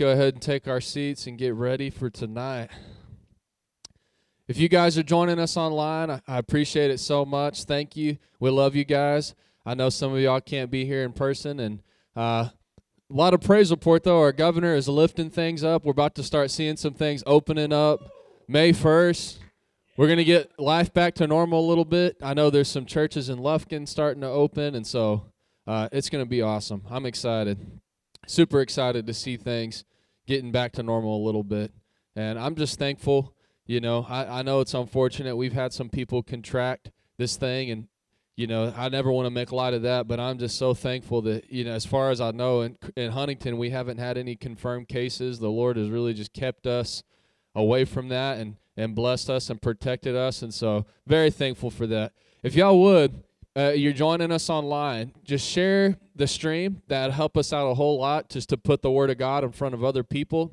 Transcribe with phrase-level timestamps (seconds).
[0.00, 2.70] go ahead and take our seats and get ready for tonight.
[4.48, 7.64] If you guys are joining us online, I, appreciate it so much.
[7.64, 8.16] Thank you.
[8.38, 9.34] We love you guys.
[9.66, 11.82] I know some of y'all can't be here in person, and
[12.16, 12.52] uh, a
[13.10, 14.20] lot of praise report though.
[14.20, 15.84] Our governor is lifting things up.
[15.84, 18.00] We're about to start seeing some things opening up.
[18.48, 19.38] May first,
[19.98, 22.16] we're gonna get life back to normal a little bit.
[22.22, 25.26] I know there's some churches in Lufkin starting to open, and so
[25.66, 26.84] uh, it's gonna be awesome.
[26.88, 27.58] I'm excited,
[28.26, 29.84] super excited to see things
[30.30, 31.72] getting back to normal a little bit,
[32.14, 33.34] and I'm just thankful.
[33.66, 37.88] You know, I, I know it's unfortunate we've had some people contract this thing, and
[38.36, 41.20] you know, I never want to make light of that, but I'm just so thankful
[41.22, 44.36] that, you know, as far as I know, in, in Huntington, we haven't had any
[44.36, 45.40] confirmed cases.
[45.40, 47.02] The Lord has really just kept us
[47.54, 50.42] away from that and, and blessed us and protected us.
[50.42, 52.12] And so, very thankful for that.
[52.42, 53.24] If y'all would,
[53.56, 56.82] uh, you're joining us online, just share the stream.
[56.86, 59.52] That'd help us out a whole lot just to put the Word of God in
[59.52, 60.52] front of other people,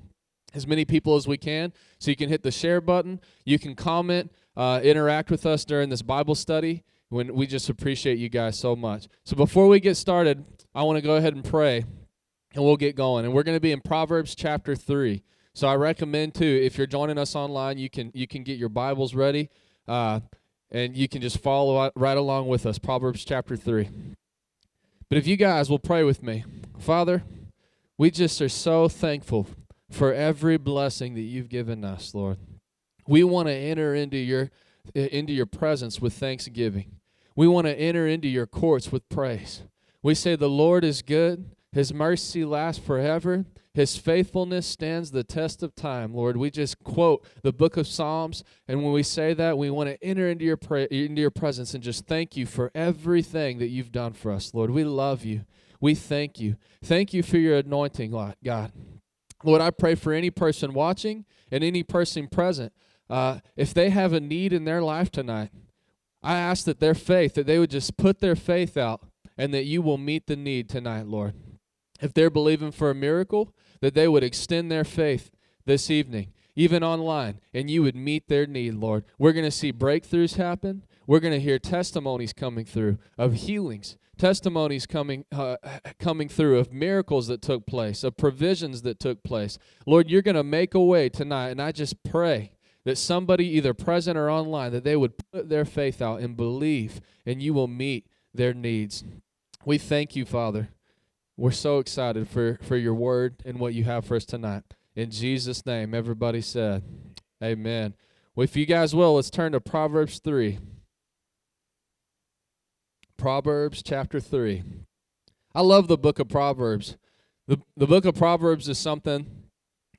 [0.54, 1.74] as many people as we can.
[2.00, 5.90] So you can hit the share button, you can comment, uh, interact with us during
[5.90, 9.08] this Bible study when we just appreciate you guys so much.
[9.24, 10.44] So before we get started,
[10.74, 11.86] I want to go ahead and pray
[12.56, 13.26] and we'll get going.
[13.26, 15.24] And we're going to be in Proverbs chapter 3.
[15.54, 18.70] So I recommend too if you're joining us online, you can you can get your
[18.70, 19.50] Bibles ready
[19.88, 20.20] uh,
[20.72, 23.90] and you can just follow right along with us Proverbs chapter 3.
[25.10, 26.44] But if you guys will pray with me.
[26.80, 27.24] Father,
[27.98, 29.48] we just are so thankful
[29.90, 32.38] for every blessing that you've given us, Lord.
[33.08, 34.52] We want to enter into your
[34.94, 36.92] into your presence with thanksgiving.
[37.36, 39.64] We want to enter into your courts with praise.
[40.02, 43.46] We say the Lord is good, his mercy lasts forever,
[43.78, 46.12] his faithfulness stands the test of time.
[46.12, 49.88] Lord, we just quote the book of Psalms and when we say that, we want
[49.88, 53.68] to enter into your pra- into your presence and just thank you for everything that
[53.68, 54.72] you've done for us, Lord.
[54.72, 55.46] We love you.
[55.80, 56.56] We thank you.
[56.84, 58.10] Thank you for your anointing,
[58.44, 58.72] God.
[59.44, 62.74] Lord, I pray for any person watching and any person present.
[63.08, 65.52] Uh, if they have a need in their life tonight,
[66.24, 69.04] I ask that their faith, that they would just put their faith out
[69.38, 71.36] and that you will meet the need tonight, Lord.
[72.02, 75.32] If they're believing for a miracle, that they would extend their faith
[75.66, 79.04] this evening, even online, and you would meet their need, Lord.
[79.18, 80.84] We're going to see breakthroughs happen.
[81.06, 85.58] We're going to hear testimonies coming through of healings, testimonies coming uh,
[86.00, 89.58] coming through of miracles that took place, of provisions that took place.
[89.86, 92.54] Lord, you're going to make a way tonight, and I just pray
[92.88, 97.02] that somebody either present or online that they would put their faith out and believe
[97.26, 99.04] and you will meet their needs.
[99.66, 100.70] We thank you, Father.
[101.38, 104.64] We're so excited for for your word and what you have for us tonight.
[104.96, 106.82] In Jesus name, everybody said,
[107.44, 107.94] amen.
[108.36, 110.58] Well, if you guys will, let's turn to Proverbs 3.
[113.18, 114.64] Proverbs chapter 3.
[115.54, 116.98] I love the book of Proverbs.
[117.48, 119.48] The, the book of Proverbs is something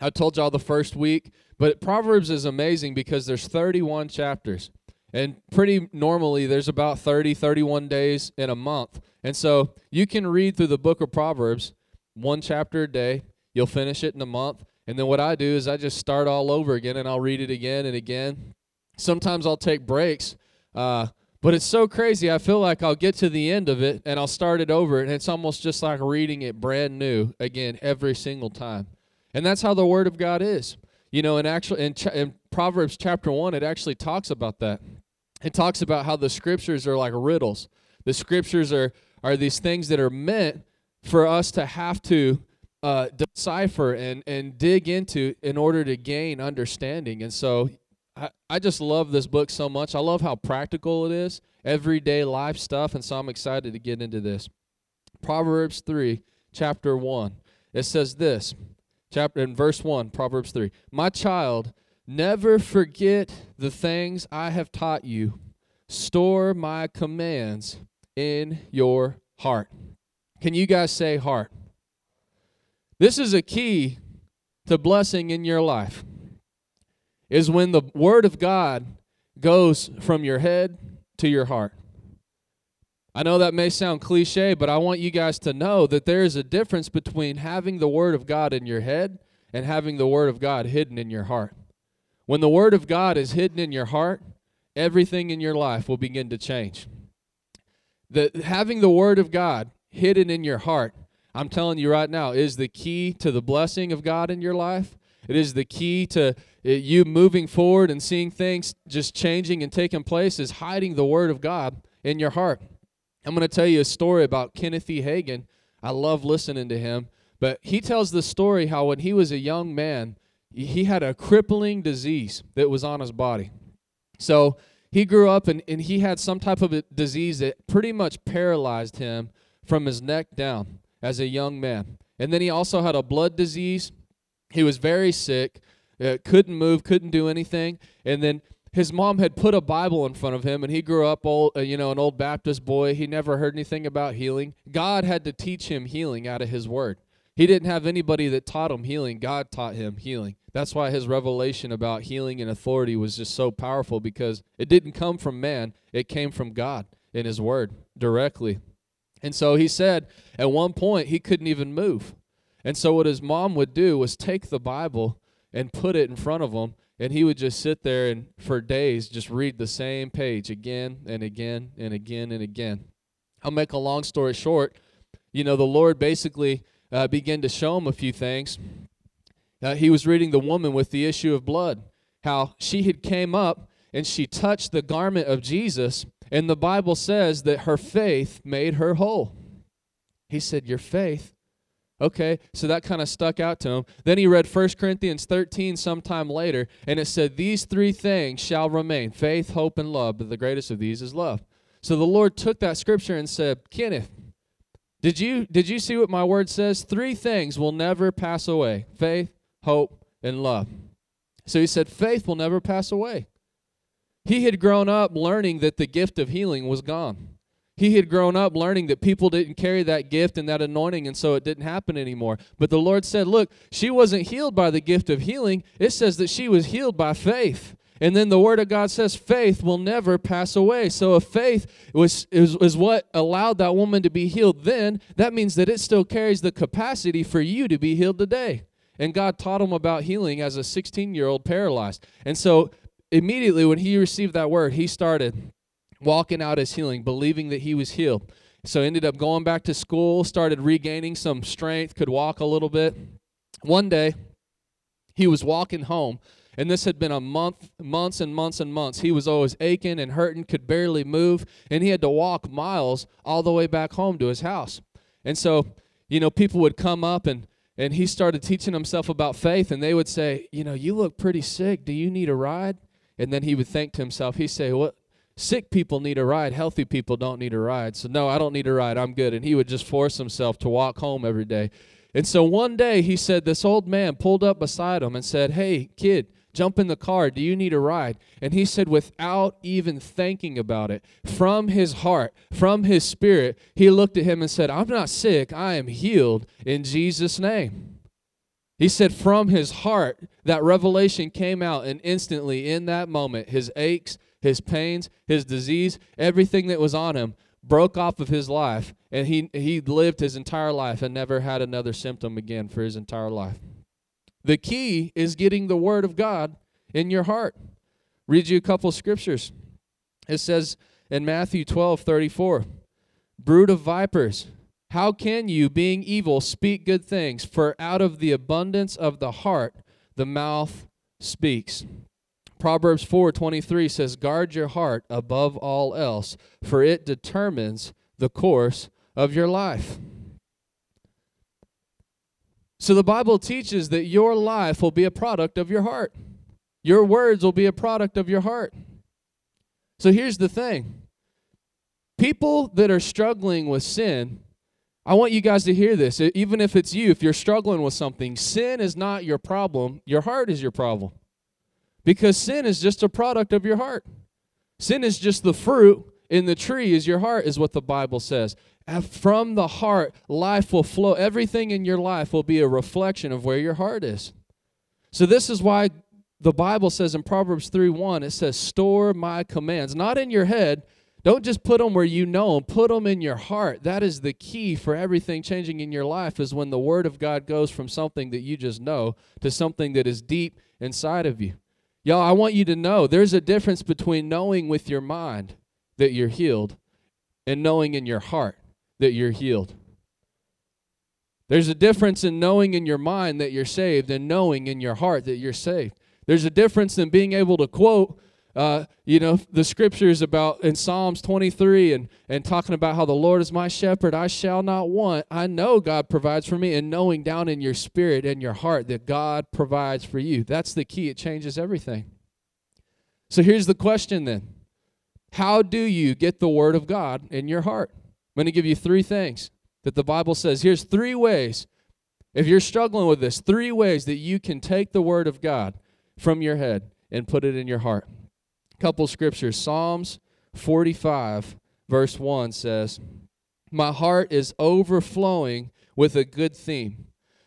[0.01, 4.71] I told y'all the first week, but Proverbs is amazing because there's 31 chapters.
[5.13, 9.01] And pretty normally there's about 30, 31 days in a month.
[9.25, 11.73] And so you can read through the book of Proverbs
[12.15, 13.23] one chapter a day.
[13.55, 14.65] You'll finish it in a month.
[14.87, 17.41] And then what I do is I just start all over again and I'll read
[17.41, 18.55] it again and again.
[18.97, 20.37] Sometimes I'll take breaks.
[20.75, 21.09] Uh,
[21.41, 22.31] but it's so crazy.
[22.31, 25.01] I feel like I'll get to the end of it and I'll start it over.
[25.01, 28.89] And it's almost just like reading it brand new again every single time.
[29.35, 30.77] And that's how the Word of God is.
[31.11, 34.81] You know, in actual in, in Proverbs chapter one, it actually talks about that.
[35.43, 37.69] It talks about how the scriptures are like riddles.
[38.05, 38.93] The scriptures are
[39.23, 40.63] are these things that are meant
[41.03, 42.43] for us to have to
[42.83, 47.23] uh, decipher and and dig into in order to gain understanding.
[47.23, 47.71] And so,
[48.17, 49.95] I I just love this book so much.
[49.95, 54.01] I love how practical it is, everyday life stuff, and so I'm excited to get
[54.03, 54.49] into this.
[55.23, 57.37] Proverbs three, chapter one.
[57.73, 58.55] It says this.
[59.13, 60.71] chapter in verse 1, Proverbs 3.
[60.91, 61.73] My child,
[62.09, 65.39] never forget the things I have taught you.
[65.89, 67.79] Store my commands
[68.17, 69.69] in your heart.
[70.41, 71.53] Can you guys say heart?
[72.99, 73.99] This is a key
[74.67, 76.05] to blessing in your life.
[77.29, 78.87] Is when the word of God
[79.39, 80.79] goes from your head
[81.19, 81.75] to your heart.
[83.15, 86.23] I know that may sound cliche, but I want you guys to know that there
[86.23, 89.19] is a difference between having the Word of God in your head
[89.53, 91.53] and having the Word of God hidden in your heart.
[92.29, 94.21] When the Word of God is hidden in your heart,
[94.77, 96.87] everything in your life will begin to change.
[98.11, 100.95] The, having the Word of God hidden in your heart,
[101.35, 104.53] I'm telling you right now, is the key to the blessing of God in your
[104.53, 104.99] life.
[105.27, 109.73] It is the key to uh, you moving forward and seeing things just changing and
[109.73, 112.61] taking place, is hiding the Word of God in your heart.
[113.25, 115.01] I'm going to tell you a story about Kenneth E.
[115.01, 115.47] Hagin.
[115.83, 117.09] I love listening to him,
[117.41, 120.19] but he tells the story how when he was a young man,
[120.53, 123.51] he had a crippling disease that was on his body.
[124.19, 124.57] So
[124.91, 128.25] he grew up and, and he had some type of a disease that pretty much
[128.25, 129.31] paralyzed him
[129.65, 131.99] from his neck down as a young man.
[132.19, 133.93] And then he also had a blood disease.
[134.51, 135.61] He was very sick,
[136.01, 137.79] uh, couldn't move, couldn't do anything.
[138.05, 138.43] And then
[138.73, 141.53] his mom had put a Bible in front of him, and he grew up old,
[141.57, 142.95] uh, you know, an old Baptist boy.
[142.95, 144.55] He never heard anything about healing.
[144.71, 146.99] God had to teach him healing out of His Word.
[147.39, 149.21] He didn't have anybody that taught him healing.
[149.21, 150.35] God taught him healing.
[150.53, 154.91] That's why his revelation about healing and authority was just so powerful because it didn't
[154.91, 158.59] come from man, it came from God in His Word directly.
[159.23, 162.13] And so he said at one point he couldn't even move.
[162.65, 165.21] And so what his mom would do was take the Bible
[165.53, 168.61] and put it in front of him and he would just sit there and for
[168.61, 172.87] days just read the same page again and again and again and again.
[173.45, 174.77] I'll make a long story short.
[175.31, 178.59] You know, the Lord basically uh, began to show him a few things.
[179.63, 181.83] Uh, he was reading the woman with the issue of blood,
[182.25, 186.95] how she had came up and she touched the garment of Jesus, and the Bible
[186.95, 189.35] says that her faith made her whole.
[190.29, 191.35] He said, Your faith
[192.01, 193.85] Okay, so that kind of stuck out to him.
[194.05, 198.71] Then he read 1 Corinthians 13 sometime later, and it said, These three things shall
[198.71, 201.45] remain faith, hope, and love, but the greatest of these is love.
[201.81, 204.11] So the Lord took that scripture and said, Kenneth,
[205.01, 206.83] did you, did you see what my word says?
[206.83, 209.31] Three things will never pass away faith,
[209.65, 210.69] hope, and love.
[211.47, 213.29] So he said, Faith will never pass away.
[214.25, 217.39] He had grown up learning that the gift of healing was gone
[217.79, 221.17] he had grown up learning that people didn't carry that gift and that anointing, and
[221.17, 222.37] so it didn't happen anymore.
[222.59, 225.63] But the Lord said, Look, she wasn't healed by the gift of healing.
[225.79, 227.77] It says that she was healed by faith.
[228.01, 230.89] And then the Word of God says faith will never pass away.
[230.89, 235.33] So if faith was, is, is what allowed that woman to be healed then, that
[235.33, 238.65] means that it still carries the capacity for you to be healed today.
[238.99, 242.07] And God taught him about healing as a 16 year old paralyzed.
[242.25, 242.71] And so
[243.11, 245.53] immediately when he received that word, he started
[246.01, 248.31] walking out his healing, believing that he was healed.
[248.65, 252.69] So ended up going back to school, started regaining some strength, could walk a little
[252.69, 252.97] bit.
[253.63, 254.15] One day,
[255.15, 256.21] he was walking home,
[256.59, 259.01] and this had been a month, months and months and months.
[259.01, 263.07] He was always aching and hurting, could barely move, and he had to walk miles
[263.25, 264.81] all the way back home to his house.
[265.25, 265.67] And so,
[266.09, 267.47] you know, people would come up and
[267.81, 271.17] and he started teaching himself about faith, and they would say, you know, you look
[271.17, 271.85] pretty sick.
[271.85, 272.79] Do you need a ride?
[273.17, 274.97] And then he would think to himself, he'd say, What
[275.37, 277.95] sick people need a ride, healthy people don't need a ride.
[277.95, 279.33] So, no, I don't need a ride, I'm good.
[279.33, 281.71] And he would just force himself to walk home every day.
[282.13, 285.53] And so one day he said, This old man pulled up beside him and said,
[285.53, 286.27] Hey, kid,
[286.59, 287.31] jump in the car.
[287.31, 288.19] Do you need a ride?
[288.43, 293.91] And he said, without even thinking about it, from his heart, from his spirit, he
[293.91, 298.01] looked at him and said, I'm not sick, I am healed in Jesus' name.
[298.77, 303.71] He said, from his heart, that revelation came out, and instantly in that moment, his
[303.77, 308.95] aches, his pains, his disease, everything that was on him broke off of his life
[309.11, 312.97] and he he lived his entire life and never had another symptom again for his
[312.97, 313.59] entire life.
[314.49, 316.57] The key is getting the word of God
[316.95, 317.55] in your heart.
[318.27, 319.53] Read you a couple scriptures.
[320.27, 320.79] It says
[321.11, 322.65] in Matthew 12, 34,
[323.39, 324.47] Brood of vipers,
[324.93, 327.45] how can you, being evil, speak good things?
[327.45, 329.75] For out of the abundance of the heart,
[330.17, 330.87] the mouth
[331.21, 331.85] speaks.
[332.59, 339.35] Proverbs 4:23 says, "Guard your heart above all else, for it determines the course of
[339.35, 339.99] your life."
[342.81, 346.13] So the Bible teaches that your life will be a product of your heart.
[346.83, 348.73] Your words will be a product of your heart.
[349.99, 351.03] So here's the thing.
[352.19, 354.41] People that are struggling with sin,
[355.05, 356.21] I want you guys to hear this.
[356.21, 360.01] Even if it's you, if you're struggling with something, sin is not your problem.
[360.05, 361.13] Your heart is your problem.
[362.05, 364.05] Because sin is just a product of your heart.
[364.79, 368.21] Sin is just the fruit in the tree is your heart is what the Bible
[368.21, 368.55] says.
[369.11, 371.13] From the heart life will flow.
[371.13, 374.33] Everything in your life will be a reflection of where your heart is.
[375.13, 375.91] So this is why
[376.41, 380.47] the Bible says in Proverbs 3 1, it says, Store my commands, not in your
[380.47, 380.85] head.
[381.25, 383.83] Don't just put them where you know them, put them in your heart.
[383.83, 387.19] That is the key for everything changing in your life, is when the Word of
[387.19, 391.41] God goes from something that you just know to something that is deep inside of
[391.41, 391.55] you.
[392.05, 395.57] Y'all, I want you to know there's a difference between knowing with your mind
[395.97, 396.77] that you're healed
[397.47, 398.57] and knowing in your heart
[398.99, 399.75] that you're healed.
[401.49, 404.97] There's a difference in knowing in your mind that you're saved and knowing in your
[404.97, 405.95] heart that you're saved.
[406.27, 408.21] There's a difference in being able to quote,
[408.55, 413.15] uh, you know, the scriptures about in Psalms 23 and, and talking about how the
[413.15, 415.25] Lord is my shepherd, I shall not want.
[415.31, 418.89] I know God provides for me, and knowing down in your spirit and your heart
[418.89, 420.45] that God provides for you.
[420.45, 421.09] That's the key.
[421.09, 422.11] It changes everything.
[423.31, 424.49] So here's the question then
[425.33, 427.91] How do you get the Word of God in your heart?
[428.39, 429.51] I'm going to give you three things
[429.83, 430.63] that the Bible says.
[430.63, 431.67] Here's three ways.
[432.35, 435.75] If you're struggling with this, three ways that you can take the Word of God
[436.17, 438.07] from your head and put it in your heart.
[438.79, 439.57] Couple scriptures.
[439.57, 440.21] Psalms
[440.55, 441.57] 45,
[441.89, 443.01] verse 1 says,
[443.73, 447.07] My heart is overflowing with a good theme.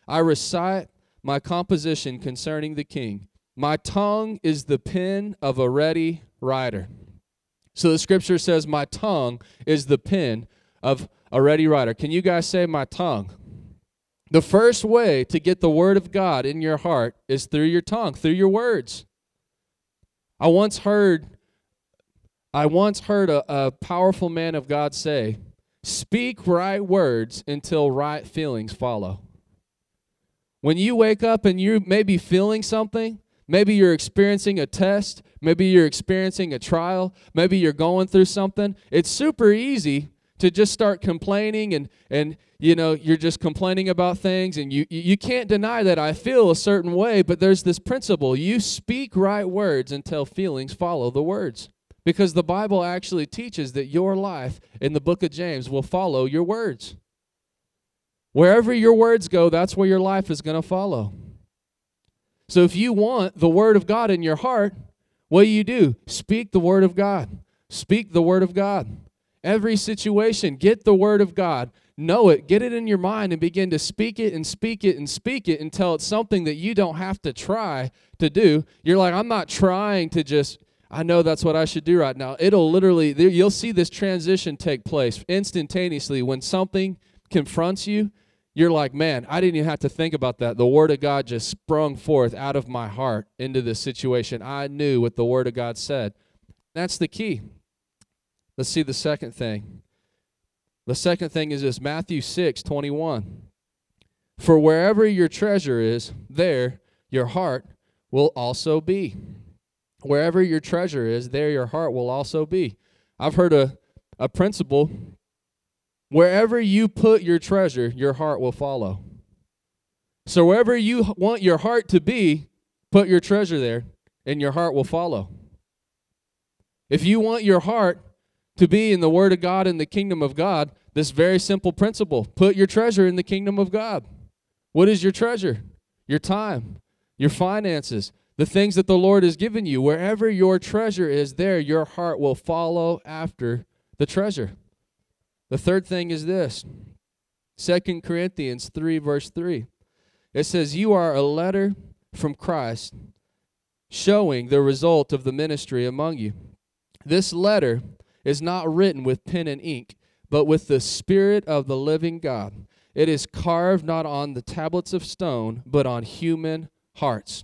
[0.10, 0.90] I recite
[1.24, 3.30] my composition concerning the king.
[3.56, 6.90] My tongue is the pen of a ready writer.
[7.74, 10.50] So the scripture says, My tongue is the pen
[10.84, 11.94] of a ready writer.
[11.94, 13.32] Can you guys say, My tongue?
[14.32, 17.82] The first way to get the word of God in your heart is through your
[17.82, 19.06] tongue, through your words.
[20.40, 21.28] I once heard
[22.54, 25.38] I once heard a, a powerful man of God say,
[25.84, 29.22] Speak right words until right feelings follow.
[30.62, 35.24] When you wake up and you may be feeling something, maybe you're experiencing a test,
[35.42, 40.11] maybe you're experiencing a trial, maybe you're going through something, it's super easy
[40.42, 44.88] to just start complaining and and you know you're just complaining about things and you
[44.90, 48.36] you can't deny that I feel a certain way but there's this principle.
[48.36, 51.70] You speak right words until feelings follow the words.
[52.04, 56.26] Because the Bible actually teaches that your life in the book of James will follow
[56.26, 56.96] your words.
[58.32, 61.14] Wherever your words go that's where your life is going to follow.
[62.50, 64.74] So if you want the word of God in your heart
[65.28, 65.96] what do you do?
[66.08, 67.30] Speak the word of God.
[67.70, 68.98] Speak the word of God
[69.44, 70.56] every situation.
[70.56, 71.72] Get the word of God.
[71.98, 72.48] Know it.
[72.48, 75.48] Get it in your mind and begin to speak it and speak it and speak
[75.48, 78.66] it until it's something that you don't have to try to do.
[78.84, 82.18] You're like, I'm not trying to just, I know that's what I should do right
[82.18, 82.36] now.
[82.40, 86.22] It'll literally, you'll see this transition take place instantaneously.
[86.22, 86.98] When something
[87.30, 88.12] confronts you,
[88.54, 90.58] you're like, man, I didn't even have to think about that.
[90.58, 94.42] The Word of God just sprung forth out of my heart into this situation.
[94.42, 96.14] I knew what the Word of God said.
[96.74, 97.42] That's the key.
[98.58, 99.82] Let's see the second thing.
[100.88, 103.44] The second thing is this Matthew 6 21.
[104.40, 107.66] For wherever your treasure is, there your heart
[108.10, 109.16] will also be.
[110.02, 112.76] Wherever your treasure is, there your heart will also be.
[113.20, 113.78] I've heard a,
[114.18, 114.90] a principle
[116.10, 119.00] wherever you put your treasure, your heart will follow.
[120.26, 122.48] So wherever you want your heart to be,
[122.92, 123.86] put your treasure there,
[124.26, 125.30] and your heart will follow.
[126.90, 128.02] If you want your heart
[128.62, 131.74] to be in the Word of God in the kingdom of God, this very simple
[131.74, 134.06] principle put your treasure in the kingdom of God.
[134.72, 135.64] What is your treasure?
[136.06, 136.78] Your time,
[137.18, 139.82] your finances, the things that the Lord has given you.
[139.82, 143.66] Wherever your treasure is, there your heart will follow after
[143.98, 144.52] the treasure.
[145.50, 146.64] The third thing is this
[147.58, 149.66] Second Corinthians 3, verse 3.
[150.36, 151.74] It says, You are a letter
[152.14, 152.94] from Christ
[153.90, 156.34] showing the result of the ministry among you.
[157.04, 157.82] This letter
[158.24, 159.96] is not written with pen and ink,
[160.30, 162.66] but with the Spirit of the living God.
[162.94, 167.44] It is carved not on the tablets of stone, but on human hearts.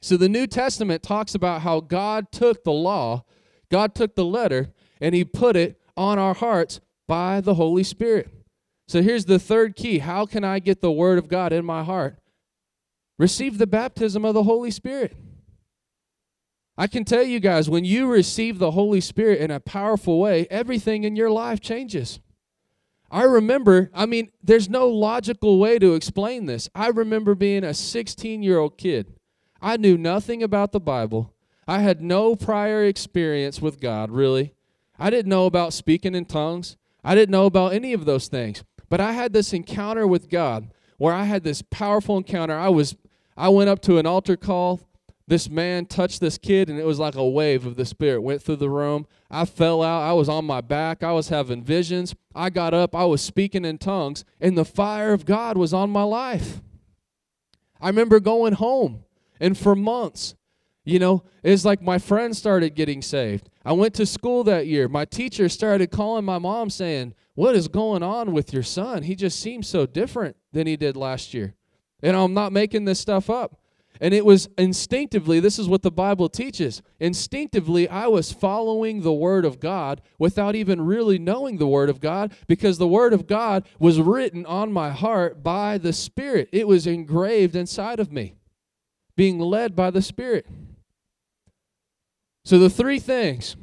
[0.00, 3.24] So the New Testament talks about how God took the law,
[3.70, 8.30] God took the letter, and He put it on our hearts by the Holy Spirit.
[8.86, 11.82] So here's the third key how can I get the Word of God in my
[11.82, 12.18] heart?
[13.18, 15.16] Receive the baptism of the Holy Spirit.
[16.80, 20.46] I can tell you guys, when you receive the Holy Spirit in a powerful way,
[20.48, 22.20] everything in your life changes.
[23.10, 26.68] I remember, I mean, there's no logical way to explain this.
[26.76, 29.14] I remember being a 16 year old kid.
[29.60, 31.34] I knew nothing about the Bible.
[31.66, 34.54] I had no prior experience with God, really.
[35.00, 36.76] I didn't know about speaking in tongues.
[37.02, 38.62] I didn't know about any of those things.
[38.88, 42.54] But I had this encounter with God where I had this powerful encounter.
[42.54, 42.94] I was
[43.36, 44.87] I went up to an altar call.
[45.28, 48.42] This man touched this kid and it was like a wave of the spirit went
[48.42, 49.06] through the room.
[49.30, 50.00] I fell out.
[50.00, 51.02] I was on my back.
[51.02, 52.14] I was having visions.
[52.34, 52.94] I got up.
[52.94, 56.62] I was speaking in tongues and the fire of God was on my life.
[57.78, 59.04] I remember going home
[59.38, 60.34] and for months
[60.88, 63.50] you know, it's like my friends started getting saved.
[63.62, 64.88] I went to school that year.
[64.88, 69.02] My teacher started calling my mom saying, What is going on with your son?
[69.02, 71.54] He just seems so different than he did last year.
[72.02, 73.60] And I'm not making this stuff up.
[74.00, 76.82] And it was instinctively, this is what the Bible teaches.
[77.00, 82.00] Instinctively, I was following the Word of God without even really knowing the Word of
[82.00, 86.48] God because the Word of God was written on my heart by the Spirit.
[86.52, 88.36] It was engraved inside of me,
[89.16, 90.46] being led by the Spirit.
[92.44, 93.56] So, the three things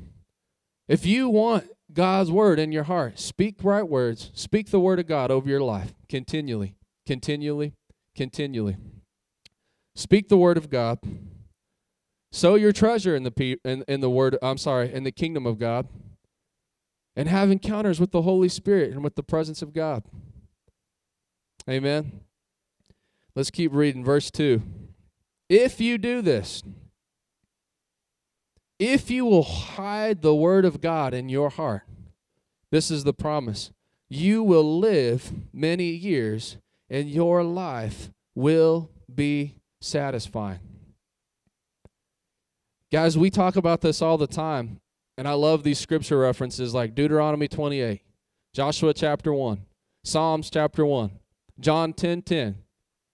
[0.87, 5.07] if you want God's word in your heart, speak right words, speak the word of
[5.07, 6.75] God over your life continually,
[7.07, 7.73] continually,
[8.15, 8.77] continually.
[9.95, 10.99] Speak the word of God.
[12.31, 15.45] Sow your treasure in the pe- in, in the word, I'm sorry, in the kingdom
[15.45, 15.87] of God.
[17.15, 20.03] And have encounters with the Holy Spirit and with the presence of God.
[21.69, 22.19] Amen.
[23.35, 24.61] Let's keep reading verse 2.
[25.47, 26.61] If you do this,
[28.79, 31.83] if you will hide the word of God in your heart,
[32.71, 33.71] this is the promise.
[34.09, 36.57] You will live many years
[36.89, 40.59] and your life will be satisfying.
[42.91, 44.79] Guys, we talk about this all the time,
[45.17, 48.01] and I love these scripture references like Deuteronomy 28,
[48.53, 49.65] Joshua chapter 1,
[50.03, 51.11] Psalms chapter 1,
[51.59, 52.55] John 10 10,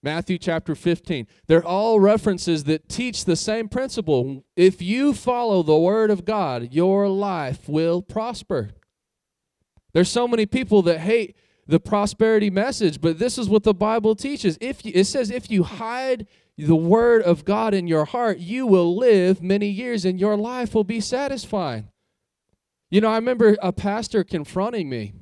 [0.02, 1.26] Matthew chapter 15.
[1.46, 4.44] They're all references that teach the same principle.
[4.56, 8.70] If you follow the word of God, your life will prosper.
[9.92, 14.14] There's so many people that hate the prosperity message, but this is what the Bible
[14.14, 14.58] teaches.
[14.60, 16.26] If you, it says if you hide
[16.58, 20.74] the word of God in your heart, you will live many years and your life
[20.74, 21.88] will be satisfying.
[22.90, 25.14] You know, I remember a pastor confronting me,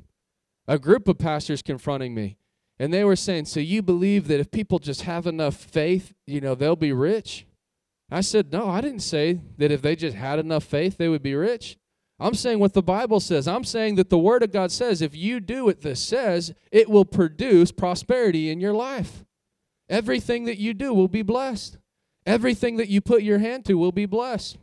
[0.66, 2.37] a group of pastors confronting me.
[2.81, 6.40] And they were saying, So you believe that if people just have enough faith, you
[6.40, 7.47] know, they'll be rich?
[8.11, 11.23] I said, No, I didn't say that if they just had enough faith, they would
[11.23, 11.77] be rich.
[12.19, 13.47] I'm saying what the Bible says.
[13.47, 16.90] I'm saying that the Word of God says if you do what this says, it
[16.90, 19.25] will produce prosperity in your life.
[19.90, 21.76] Everything that you do will be blessed.
[22.24, 24.57] Everything that you put your hand to will be blessed.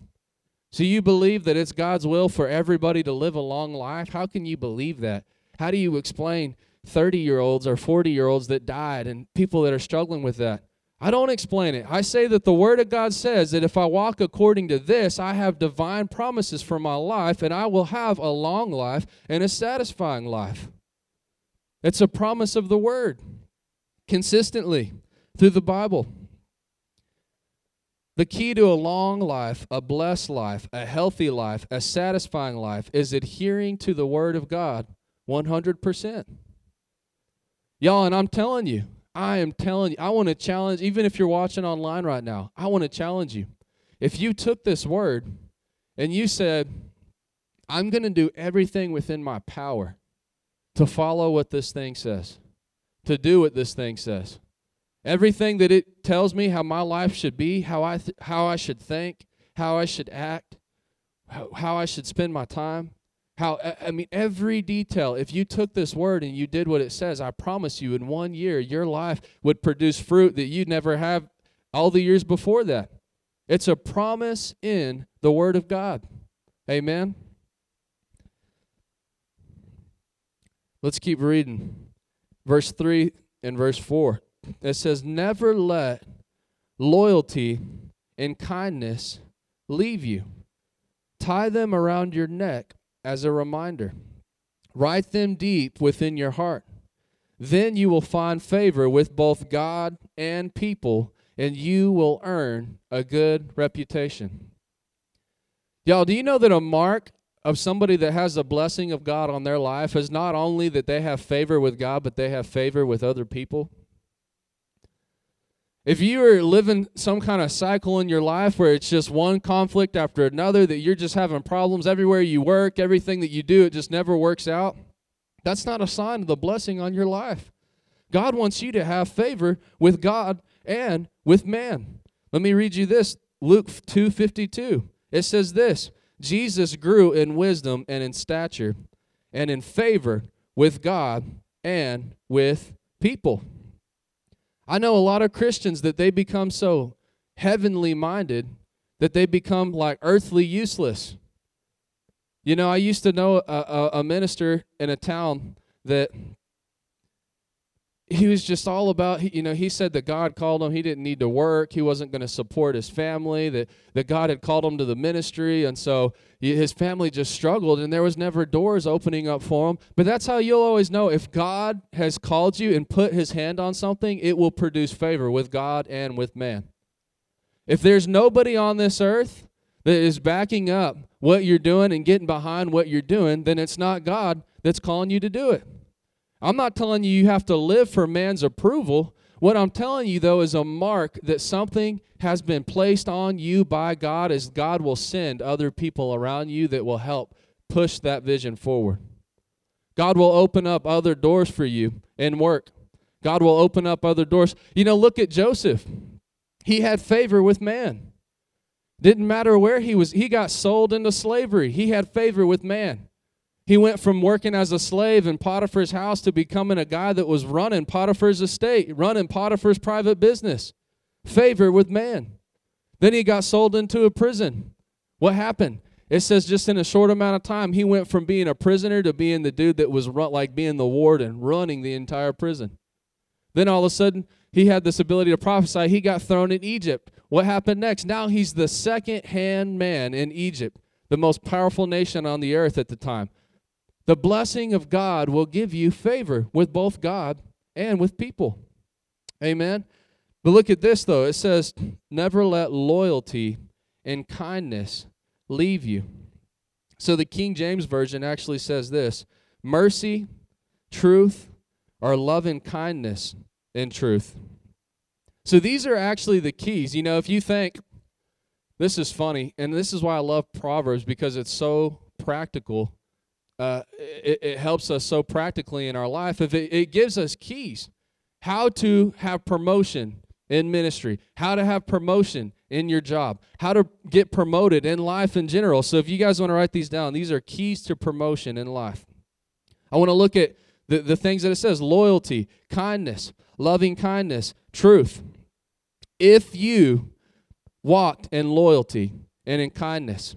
[0.71, 4.09] So you believe that it's God's will for everybody to live a long life?
[4.09, 5.25] How can you believe that?
[5.59, 6.55] How do you explain
[6.87, 10.37] 30 year olds or 40 year olds that died and people that are struggling with
[10.37, 10.63] that.
[10.99, 11.85] I don't explain it.
[11.87, 15.19] I say that the Word of God says that if I walk according to this,
[15.19, 19.43] I have divine promises for my life and I will have a long life and
[19.43, 20.69] a satisfying life.
[21.83, 23.19] It's a promise of the Word
[24.07, 24.93] consistently
[25.38, 26.08] through the Bible.
[28.15, 32.89] The key to a long life, a blessed life, a healthy life, a satisfying life
[32.91, 34.88] is adhering to the Word of God
[35.30, 36.26] 100%.
[37.80, 41.19] Y'all, and I'm telling you, I am telling you, I want to challenge, even if
[41.19, 43.45] you're watching online right now, I want to challenge you.
[44.00, 45.26] If you took this word
[45.95, 46.69] and you said,
[47.69, 49.95] I'm going to do everything within my power
[50.76, 52.39] to follow what this thing says,
[53.06, 54.39] to do what this thing says,
[55.07, 58.57] everything that it tells me how my life should be, how I, th- how I
[58.57, 60.57] should think, how I should act,
[61.29, 62.91] how, how I should spend my time,
[63.37, 66.91] how, I mean, every detail, if you took this word and you did what it
[66.91, 70.97] says, I promise you, in one year, your life would produce fruit that you'd never
[70.97, 71.29] have
[71.73, 72.91] all the years before that.
[73.47, 76.03] It's a promise in the Word of God.
[76.69, 77.15] Amen.
[80.81, 81.87] Let's keep reading.
[82.45, 83.11] Verse 3
[83.43, 84.21] and verse 4.
[84.62, 86.03] It says, Never let
[86.79, 87.60] loyalty
[88.17, 89.19] and kindness
[89.67, 90.23] leave you.
[91.19, 93.93] Tie them around your neck as a reminder.
[94.73, 96.63] Write them deep within your heart.
[97.39, 103.03] Then you will find favor with both God and people, and you will earn a
[103.03, 104.51] good reputation.
[105.86, 107.12] Y'all, do you know that a mark
[107.45, 110.86] of somebody that has a blessing of God on their life is not only that
[110.86, 113.69] they have favor with God, but they have favor with other people?
[115.88, 119.39] If you are living some kind of cycle in your life where it's just one
[119.39, 123.63] conflict after another, that you're just having problems everywhere you work, everything that you do,
[123.63, 124.76] it just never works out,
[125.45, 127.54] that's not a sign of the blessing on your life.
[128.12, 132.02] God wants you to have favor with God and with man.
[132.34, 134.89] Let me read you this Luke 2:52.
[135.10, 138.76] It says this, Jesus grew in wisdom and in stature
[139.32, 141.23] and in favor with God
[141.63, 143.41] and with people.
[144.67, 146.95] I know a lot of Christians that they become so
[147.38, 148.47] heavenly minded
[148.99, 151.17] that they become like earthly useless.
[152.43, 156.12] You know, I used to know a, a, a minister in a town that
[158.09, 160.71] he was just all about you know he said that god called him.
[160.71, 161.73] He didn't need to work.
[161.73, 164.95] He wasn't going to support his family that, that god had called him to the
[164.95, 165.65] ministry.
[165.65, 169.79] And so his family just struggled and there was never doors opening up for him.
[169.95, 173.59] But that's how you'll always know if god has called you and put his hand
[173.59, 176.69] on something it will produce favor with god and with man.
[177.65, 179.47] If there's nobody on this earth
[179.83, 183.77] that is backing up what you're doing and getting behind what you're doing then it's
[183.77, 185.65] not god that's calling you to do it
[186.41, 189.15] I'm not telling you you have to live for man's approval.
[189.39, 193.63] What I'm telling you, though, is a mark that something has been placed on you
[193.63, 197.36] by God as God will send other people around you that will help
[197.69, 199.00] push that vision forward.
[199.95, 202.69] God will open up other doors for you in work.
[203.23, 204.56] God will open up other doors.
[204.76, 205.86] You know, look at Joseph.
[206.63, 208.12] He had favor with man.
[209.02, 211.71] Didn't matter where he was, he got sold into slavery.
[211.71, 213.08] He had favor with man.
[213.67, 217.27] He went from working as a slave in Potiphar's house to becoming a guy that
[217.27, 220.71] was running Potiphar's estate, running Potiphar's private business.
[221.25, 222.38] Favor with man.
[223.01, 224.73] Then he got sold into a prison.
[225.19, 225.82] What happened?
[226.10, 229.03] It says just in a short amount of time, he went from being a prisoner
[229.03, 232.77] to being the dude that was run, like being the warden, running the entire prison.
[233.53, 235.89] Then all of a sudden, he had this ability to prophesy.
[235.89, 237.12] He got thrown in Egypt.
[237.27, 238.06] What happened next?
[238.06, 242.77] Now he's the second hand man in Egypt, the most powerful nation on the earth
[242.77, 243.30] at the time
[244.07, 247.41] the blessing of God will give you favor with both God
[247.75, 248.57] and with people.
[249.43, 249.83] Amen.
[250.43, 251.25] But look at this, though.
[251.25, 251.73] It says,
[252.09, 253.57] Never let loyalty
[254.05, 255.05] and kindness
[255.49, 256.03] leave you.
[256.97, 259.25] So the King James Version actually says this
[259.61, 260.27] mercy,
[260.89, 261.49] truth,
[261.99, 263.35] or love and kindness
[263.75, 264.35] and truth.
[265.45, 266.95] So these are actually the keys.
[266.95, 267.79] You know, if you think,
[268.79, 272.93] this is funny, and this is why I love Proverbs because it's so practical
[273.59, 276.41] uh, it, it, helps us so practically in our life.
[276.41, 277.89] If it, it gives us keys,
[278.41, 283.87] how to have promotion in ministry, how to have promotion in your job, how to
[284.09, 285.81] get promoted in life in general.
[285.81, 288.67] So if you guys want to write these down, these are keys to promotion in
[288.67, 289.05] life.
[289.91, 290.55] I want to look at
[290.87, 295.23] the, the things that it says loyalty, kindness, loving kindness, truth.
[296.19, 297.11] If you
[297.83, 299.13] walked in loyalty
[299.45, 300.35] and in kindness,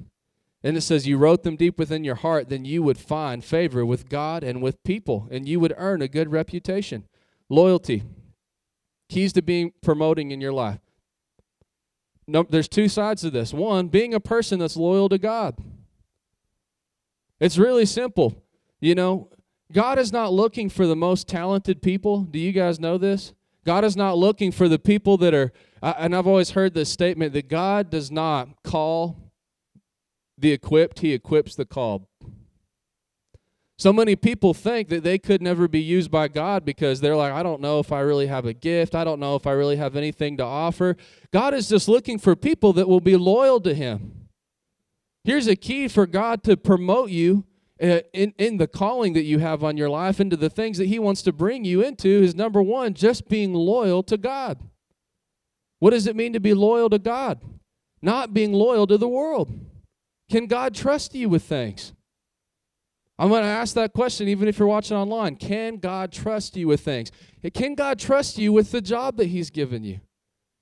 [0.63, 3.85] and it says, You wrote them deep within your heart, then you would find favor
[3.85, 7.07] with God and with people, and you would earn a good reputation.
[7.49, 8.03] Loyalty.
[9.09, 10.81] Keys to being promoting in your life.
[12.27, 13.53] No, there's two sides to this.
[13.53, 15.57] One, being a person that's loyal to God.
[17.41, 18.45] It's really simple.
[18.81, 19.31] You know,
[19.73, 22.23] God is not looking for the most talented people.
[22.23, 23.35] Do you guys know this?
[23.65, 27.33] God is not looking for the people that are, and I've always heard this statement
[27.33, 29.30] that God does not call
[30.41, 32.07] the equipped, he equips the called.
[33.79, 37.33] So many people think that they could never be used by God because they're like,
[37.33, 38.95] I don't know if I really have a gift.
[38.95, 40.99] I don't know if I really have anything to offer.
[41.33, 44.29] God is just looking for people that will be loyal to Him.
[45.25, 47.47] Here's a key for God to promote you
[47.83, 50.89] uh, in, in the calling that you have on your life into the things that
[50.89, 54.61] He wants to bring you into is number one, just being loyal to God.
[55.79, 57.41] What does it mean to be loyal to God?
[58.03, 59.51] Not being loyal to the world.
[60.31, 61.93] Can God trust you with things?
[63.19, 65.37] I'm going to ask that question even if you're watching online.
[65.37, 67.11] Can God trust you with things?
[67.53, 70.01] Can God trust you with the job that He's given you?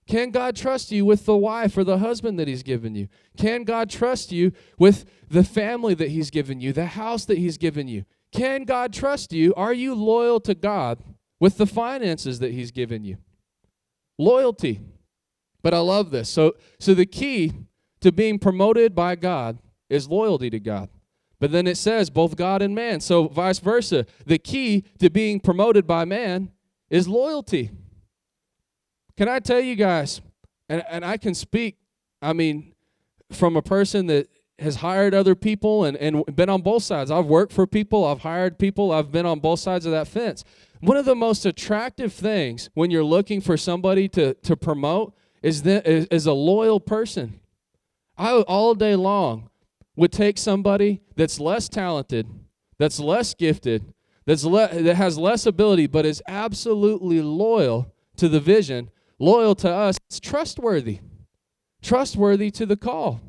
[0.09, 3.09] Can God trust you with the wife or the husband that He's given you?
[3.37, 7.59] Can God trust you with the family that He's given you, the house that He's
[7.59, 8.05] given you?
[8.33, 9.55] Can God trust you?
[9.55, 10.99] Are you loyal to God
[11.39, 13.19] with the finances that He's given you?
[14.19, 14.81] Loyalty.
[15.63, 16.29] But I love this.
[16.29, 17.53] So, so the key
[18.01, 19.59] to being promoted by God
[19.89, 20.89] is loyalty to God.
[21.41, 23.01] But then it says both God and man.
[23.01, 24.07] So, vice versa.
[24.27, 26.51] The key to being promoted by man
[26.91, 27.71] is loyalty.
[29.17, 30.21] Can I tell you guys,
[30.69, 31.79] and, and I can speak,
[32.21, 32.75] I mean,
[33.31, 37.11] from a person that has hired other people and, and been on both sides.
[37.11, 40.45] I've worked for people, I've hired people, I've been on both sides of that fence.
[40.81, 45.63] One of the most attractive things when you're looking for somebody to, to promote is,
[45.63, 47.41] the, is, is a loyal person.
[48.19, 49.49] I all day long
[49.97, 52.27] would take somebody that's less talented,
[52.79, 53.95] that's less gifted,
[54.27, 59.71] that's le- that has less ability, but is absolutely loyal to the vision, loyal to
[59.71, 59.97] us.
[60.09, 61.01] It's trustworthy,
[61.81, 63.21] trustworthy to the call.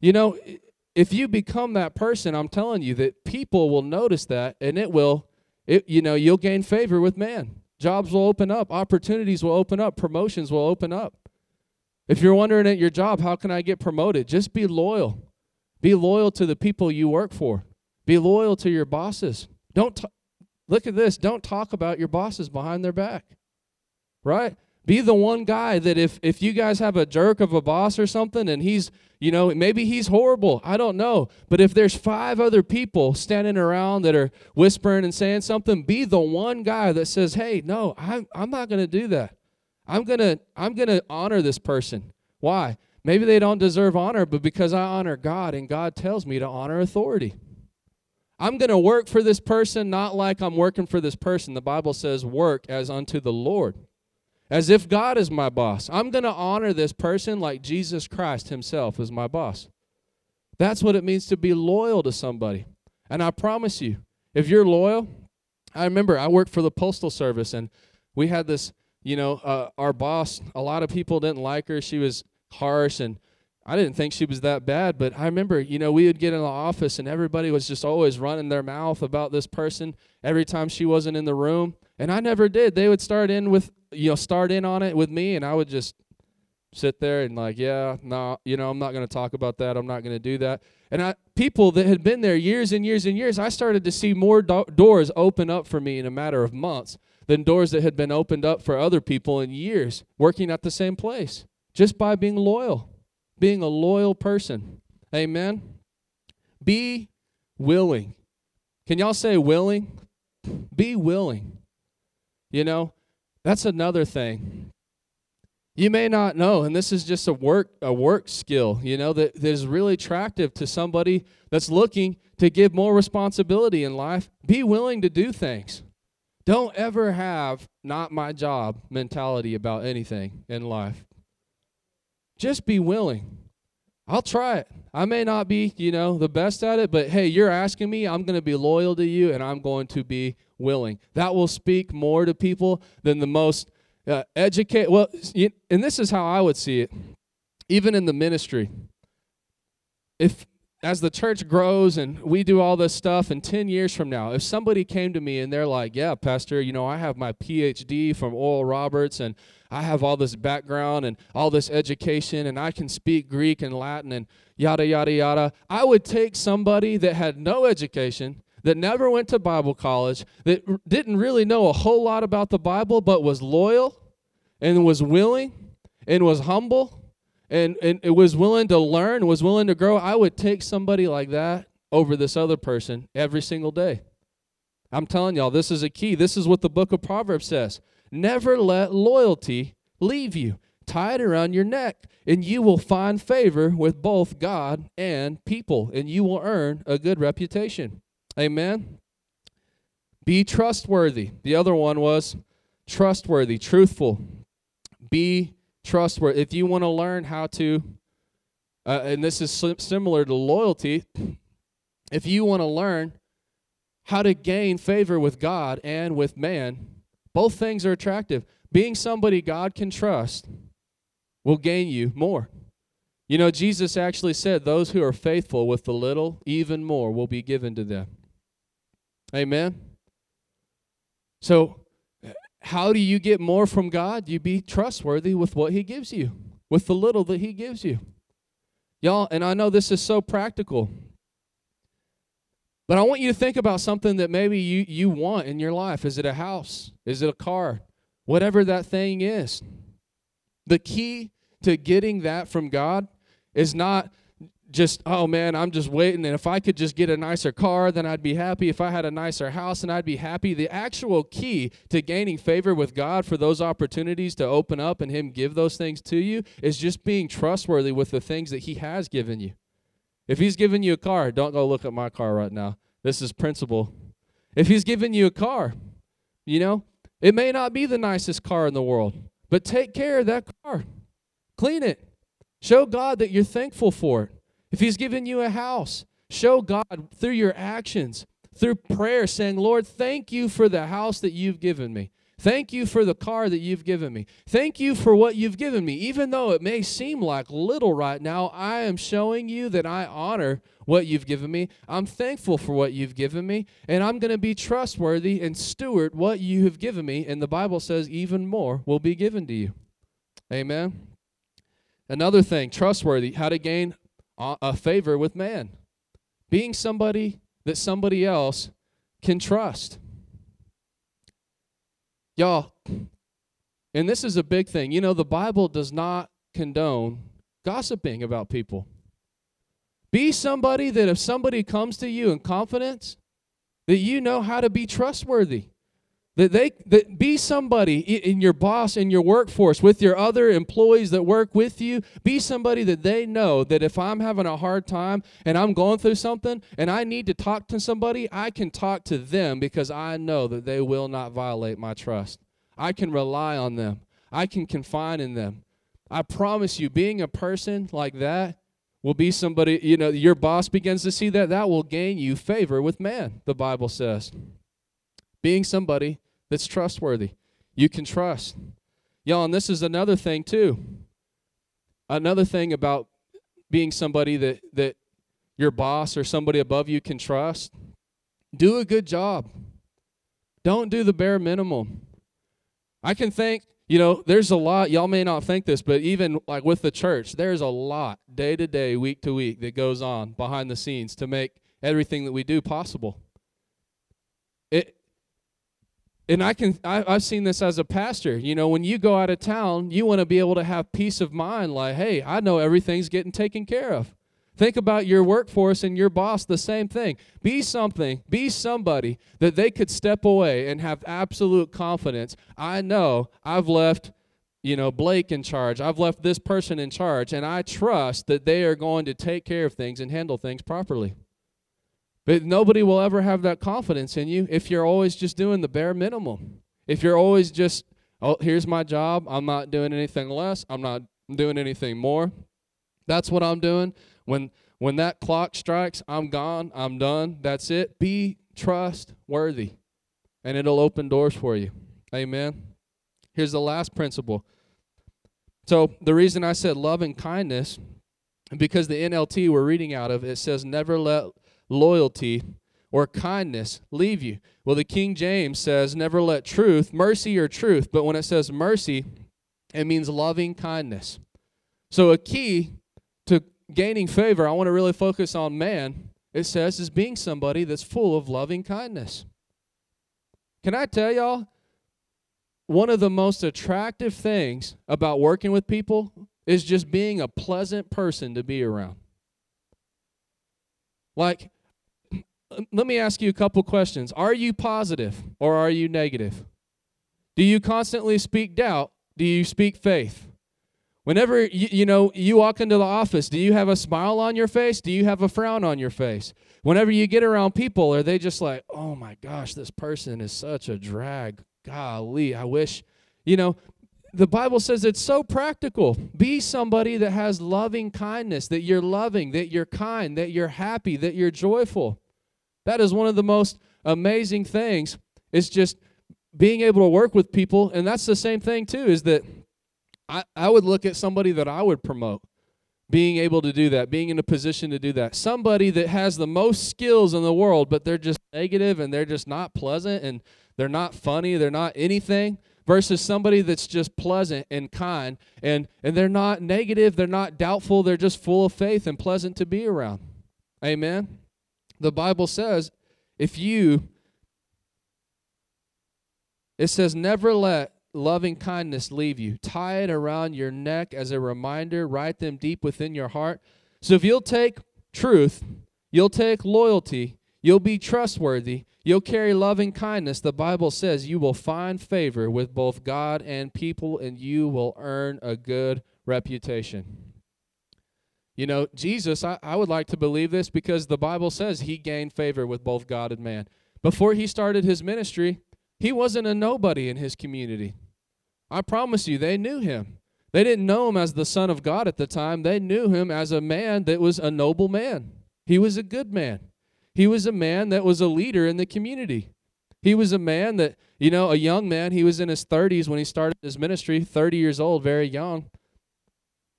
[0.00, 0.38] You know,
[0.94, 4.92] if you become that person, I'm telling you that people will notice that, and it
[4.92, 5.26] will
[5.66, 7.60] it, you know, you'll gain favor with man.
[7.78, 11.27] Jobs will open up, opportunities will open up, promotions will open up.
[12.08, 14.26] If you're wondering at your job, how can I get promoted?
[14.26, 15.22] Just be loyal.
[15.82, 17.64] Be loyal to the people you work for.
[18.06, 19.48] Be loyal to your bosses.
[19.74, 20.04] Don't t-
[20.66, 21.18] look at this.
[21.18, 23.24] Don't talk about your bosses behind their back.
[24.24, 24.56] Right?
[24.86, 27.98] Be the one guy that if if you guys have a jerk of a boss
[27.98, 28.90] or something and he's,
[29.20, 30.62] you know, maybe he's horrible.
[30.64, 31.28] I don't know.
[31.50, 36.06] But if there's five other people standing around that are whispering and saying something, be
[36.06, 39.37] the one guy that says, "Hey, no, I'm I'm not going to do that.
[39.88, 42.76] I'm going to I'm going to honor this person." Why?
[43.04, 46.46] Maybe they don't deserve honor, but because I honor God and God tells me to
[46.46, 47.34] honor authority.
[48.38, 51.54] I'm going to work for this person not like I'm working for this person.
[51.54, 53.74] The Bible says, "Work as unto the Lord."
[54.50, 55.90] as if God is my boss.
[55.92, 59.68] I'm going to honor this person like Jesus Christ himself is my boss.
[60.58, 62.66] That's what it means to be loyal to somebody.
[63.10, 63.98] And I promise you,
[64.34, 65.06] if you're loyal,
[65.74, 67.70] I remember I worked for the Postal Service and
[68.14, 68.72] we had this,
[69.02, 71.80] you know, uh, our boss, a lot of people didn't like her.
[71.80, 73.18] She was harsh and
[73.68, 76.32] I didn't think she was that bad, but I remember, you know, we would get
[76.32, 80.46] in the office and everybody was just always running their mouth about this person every
[80.46, 81.74] time she wasn't in the room.
[81.98, 82.74] And I never did.
[82.74, 85.52] They would start in with, you know, start in on it with me, and I
[85.52, 85.94] would just
[86.72, 89.76] sit there and like, yeah, no, you know, I'm not going to talk about that.
[89.76, 90.62] I'm not going to do that.
[90.90, 93.92] And I, people that had been there years and years and years, I started to
[93.92, 96.96] see more do- doors open up for me in a matter of months
[97.28, 100.70] than doors that had been opened up for other people in years working at the
[100.70, 102.88] same place just by being loyal,
[103.38, 104.80] being a loyal person.
[105.14, 105.62] Amen.
[106.64, 107.08] Be
[107.58, 108.14] willing.
[108.86, 109.86] Can y'all say willing?
[110.74, 111.58] Be willing.
[112.50, 112.94] You know,
[113.44, 114.70] that's another thing.
[115.76, 119.12] You may not know, and this is just a work a work skill, you know,
[119.12, 124.28] that, that is really attractive to somebody that's looking to give more responsibility in life.
[124.44, 125.82] Be willing to do things.
[126.48, 131.04] Don't ever have not my job mentality about anything in life.
[132.38, 133.36] Just be willing.
[134.06, 134.68] I'll try it.
[134.94, 138.08] I may not be, you know, the best at it, but hey, you're asking me,
[138.08, 140.98] I'm going to be loyal to you and I'm going to be willing.
[141.12, 143.70] That will speak more to people than the most
[144.06, 144.90] uh, educate.
[144.90, 145.08] Well,
[145.68, 146.90] and this is how I would see it,
[147.68, 148.70] even in the ministry.
[150.18, 150.46] If
[150.82, 154.32] as the church grows and we do all this stuff, and 10 years from now,
[154.32, 157.32] if somebody came to me and they're like, Yeah, Pastor, you know, I have my
[157.32, 159.34] PhD from Oral Roberts and
[159.70, 163.74] I have all this background and all this education and I can speak Greek and
[163.74, 165.52] Latin and yada, yada, yada.
[165.68, 170.88] I would take somebody that had no education that never went to Bible college, that
[170.88, 174.00] didn't really know a whole lot about the Bible, but was loyal
[174.60, 175.52] and was willing
[176.06, 176.97] and was humble
[177.50, 181.08] and, and it was willing to learn, was willing to grow, I would take somebody
[181.08, 184.02] like that over this other person every single day.
[184.90, 186.14] I'm telling y'all, this is a key.
[186.14, 187.80] This is what the book of Proverbs says.
[188.10, 190.58] Never let loyalty leave you.
[190.86, 195.90] Tie it around your neck, and you will find favor with both God and people,
[195.92, 198.00] and you will earn a good reputation.
[198.38, 198.98] Amen.
[200.24, 201.32] Be trustworthy.
[201.42, 202.36] The other one was
[202.86, 204.22] trustworthy, truthful.
[205.10, 206.40] Be trustworthy.
[206.40, 207.82] If you want to learn how to,
[208.86, 211.04] uh, and this is similar to loyalty,
[212.10, 213.12] if you want to learn
[214.04, 216.86] how to gain favor with God and with man,
[217.34, 218.44] both things are attractive.
[218.72, 220.46] Being somebody God can trust
[221.44, 222.48] will gain you more.
[223.28, 227.26] You know, Jesus actually said, Those who are faithful with the little, even more will
[227.26, 228.06] be given to them.
[229.34, 229.78] Amen.
[231.42, 231.80] So,
[232.62, 234.28] how do you get more from God?
[234.28, 236.32] You be trustworthy with what He gives you,
[236.68, 238.00] with the little that He gives you.
[239.00, 240.90] Y'all, and I know this is so practical,
[242.88, 245.72] but I want you to think about something that maybe you, you want in your
[245.72, 246.04] life.
[246.04, 246.90] Is it a house?
[247.04, 247.82] Is it a car?
[248.24, 249.62] Whatever that thing is.
[250.66, 251.30] The key
[251.62, 253.08] to getting that from God
[253.54, 254.12] is not
[254.70, 256.24] just, oh man, I'm just waiting.
[256.24, 258.68] And if I could just get a nicer car, then I'd be happy.
[258.68, 260.54] If I had a nicer house, and I'd be happy.
[260.54, 265.10] The actual key to gaining favor with God for those opportunities to open up and
[265.10, 268.74] Him give those things to you is just being trustworthy with the things that He
[268.74, 269.52] has given you.
[270.26, 272.76] If He's given you a car, don't go look at my car right now.
[273.02, 273.92] This is principle.
[274.54, 275.74] If He's given you a car,
[276.44, 276.84] you know,
[277.20, 279.14] it may not be the nicest car in the world,
[279.48, 280.84] but take care of that car.
[281.56, 282.06] Clean it.
[282.60, 284.30] Show God that you're thankful for it.
[284.70, 289.86] If He's given you a house, show God through your actions, through prayer, saying, Lord,
[289.86, 292.10] thank you for the house that you've given me.
[292.40, 294.24] Thank you for the car that you've given me.
[294.48, 295.94] Thank you for what you've given me.
[295.94, 300.06] Even though it may seem like little right now, I am showing you that I
[300.06, 301.68] honor what you've given me.
[301.88, 306.14] I'm thankful for what you've given me, and I'm going to be trustworthy and steward
[306.14, 307.26] what you have given me.
[307.26, 309.72] And the Bible says, even more will be given to you.
[310.52, 311.08] Amen.
[312.08, 313.96] Another thing, trustworthy, how to gain
[314.38, 315.70] Uh, a favor with man.
[316.48, 318.70] Being somebody that somebody else
[319.20, 319.98] can trust.
[322.36, 322.72] Y'all,
[323.92, 324.92] and this is a big thing.
[324.92, 327.24] You know, the Bible does not condone
[327.64, 328.86] gossiping about people.
[330.12, 333.16] Be somebody that if somebody comes to you in confidence,
[333.88, 335.64] that you know how to be trustworthy.
[336.38, 341.10] That they that be somebody in your boss in your workforce with your other employees
[341.10, 344.86] that work with you, be somebody that they know that if I'm having a hard
[344.86, 348.70] time and I'm going through something and I need to talk to somebody, I can
[348.70, 352.38] talk to them because I know that they will not violate my trust.
[352.78, 354.02] I can rely on them.
[354.30, 355.64] I can confide in them.
[356.08, 358.60] I promise you being a person like that
[359.02, 362.36] will be somebody, you know, your boss begins to see that that will gain you
[362.36, 364.30] favor with man, the Bible says.
[365.42, 366.20] Being somebody
[366.50, 367.30] that's trustworthy.
[367.74, 368.56] You can trust.
[369.24, 370.78] Y'all, and this is another thing too.
[372.08, 373.08] Another thing about
[373.70, 374.96] being somebody that that
[375.58, 377.72] your boss or somebody above you can trust.
[378.56, 379.50] Do a good job.
[380.64, 382.02] Don't do the bare minimum.
[383.02, 386.40] I can think, you know, there's a lot, y'all may not think this, but even
[386.46, 390.02] like with the church, there's a lot day to day, week to week that goes
[390.02, 393.20] on behind the scenes to make everything that we do possible.
[394.70, 394.97] It
[396.28, 398.36] and I can I, I've seen this as a pastor.
[398.36, 400.92] You know, when you go out of town, you want to be able to have
[400.92, 401.74] peace of mind.
[401.74, 404.14] Like, hey, I know everything's getting taken care of.
[404.56, 407.16] Think about your workforce and your boss, the same thing.
[407.42, 412.34] Be something, be somebody that they could step away and have absolute confidence.
[412.56, 414.10] I know I've left,
[414.64, 415.80] you know, Blake in charge.
[415.80, 419.44] I've left this person in charge, and I trust that they are going to take
[419.44, 421.14] care of things and handle things properly.
[422.28, 425.68] But nobody will ever have that confidence in you if you're always just doing the
[425.68, 426.60] bare minimum.
[426.86, 427.86] If you're always just,
[428.20, 429.24] oh, here's my job.
[429.30, 430.66] I'm not doing anything less.
[430.68, 431.00] I'm not
[431.34, 432.30] doing anything more.
[433.06, 433.94] That's what I'm doing.
[434.26, 436.70] When when that clock strikes, I'm gone.
[436.74, 437.38] I'm done.
[437.40, 437.98] That's it.
[437.98, 439.72] Be trustworthy,
[440.44, 441.70] and it'll open doors for you.
[442.14, 442.74] Amen.
[443.32, 444.44] Here's the last principle.
[445.66, 447.78] So the reason I said love and kindness,
[448.54, 451.30] because the NLT we're reading out of, it says never let
[451.68, 452.42] loyalty,
[452.90, 454.38] or kindness leave you.
[454.64, 458.50] Well, the King James says, never let truth, mercy or truth, but when it says
[458.50, 459.04] mercy,
[459.74, 461.18] it means loving kindness.
[461.90, 462.72] So, a key
[463.26, 467.64] to gaining favor, I want to really focus on man, it says, is being somebody
[467.64, 469.24] that's full of loving kindness.
[470.62, 471.46] Can I tell y'all?
[472.66, 476.12] One of the most attractive things about working with people
[476.46, 478.96] is just being a pleasant person to be around.
[481.16, 481.50] Like,
[482.50, 484.12] Um, let me ask you a couple questions.
[484.12, 486.44] Are you positive or are you negative?
[487.36, 488.92] Do you constantly speak doubt?
[489.16, 490.28] Do you speak faith?
[491.04, 494.36] Whenever you, you know you walk into the office, do you have a smile on
[494.36, 494.80] your face?
[494.80, 496.34] Do you have a frown on your face?
[496.62, 500.32] Whenever you get around people, are they just like, "Oh my gosh, this person is
[500.32, 501.42] such a drag.
[501.64, 502.84] Golly, I wish."
[503.24, 503.56] You know,
[504.12, 505.96] the Bible says it's so practical.
[506.16, 510.96] Be somebody that has loving kindness, that you're loving, that you're kind, that you're happy,
[510.98, 512.00] that you're joyful.
[512.68, 514.98] That is one of the most amazing things.
[515.32, 515.78] It's just
[516.36, 517.70] being able to work with people.
[517.70, 519.24] And that's the same thing, too, is that
[520.06, 522.20] I, I would look at somebody that I would promote
[522.90, 525.14] being able to do that, being in a position to do that.
[525.14, 529.06] Somebody that has the most skills in the world, but they're just negative and they're
[529.06, 530.22] just not pleasant and
[530.58, 535.96] they're not funny, they're not anything, versus somebody that's just pleasant and kind and and
[535.96, 539.66] they're not negative, they're not doubtful, they're just full of faith and pleasant to be
[539.66, 540.00] around.
[540.62, 541.18] Amen
[541.80, 542.70] the Bible says
[543.18, 543.88] if you,
[546.56, 549.38] it says, never let loving kindness leave you.
[549.38, 553.40] Tie it around your neck as a reminder, write them deep within your heart.
[553.80, 554.58] So if you'll take
[554.92, 555.42] truth,
[555.90, 561.34] you'll take loyalty, you'll be trustworthy, you'll carry loving kindness, the Bible says you will
[561.34, 567.07] find favor with both God and people, and you will earn a good reputation.
[568.38, 571.76] You know, Jesus, I, I would like to believe this because the Bible says he
[571.76, 573.48] gained favor with both God and man.
[573.82, 575.40] Before he started his ministry,
[575.80, 577.74] he wasn't a nobody in his community.
[578.48, 579.98] I promise you, they knew him.
[580.30, 583.10] They didn't know him as the Son of God at the time, they knew him
[583.10, 585.10] as a man that was a noble man.
[585.44, 586.38] He was a good man.
[586.94, 589.30] He was a man that was a leader in the community.
[589.82, 591.90] He was a man that, you know, a young man.
[591.90, 595.50] He was in his 30s when he started his ministry, 30 years old, very young.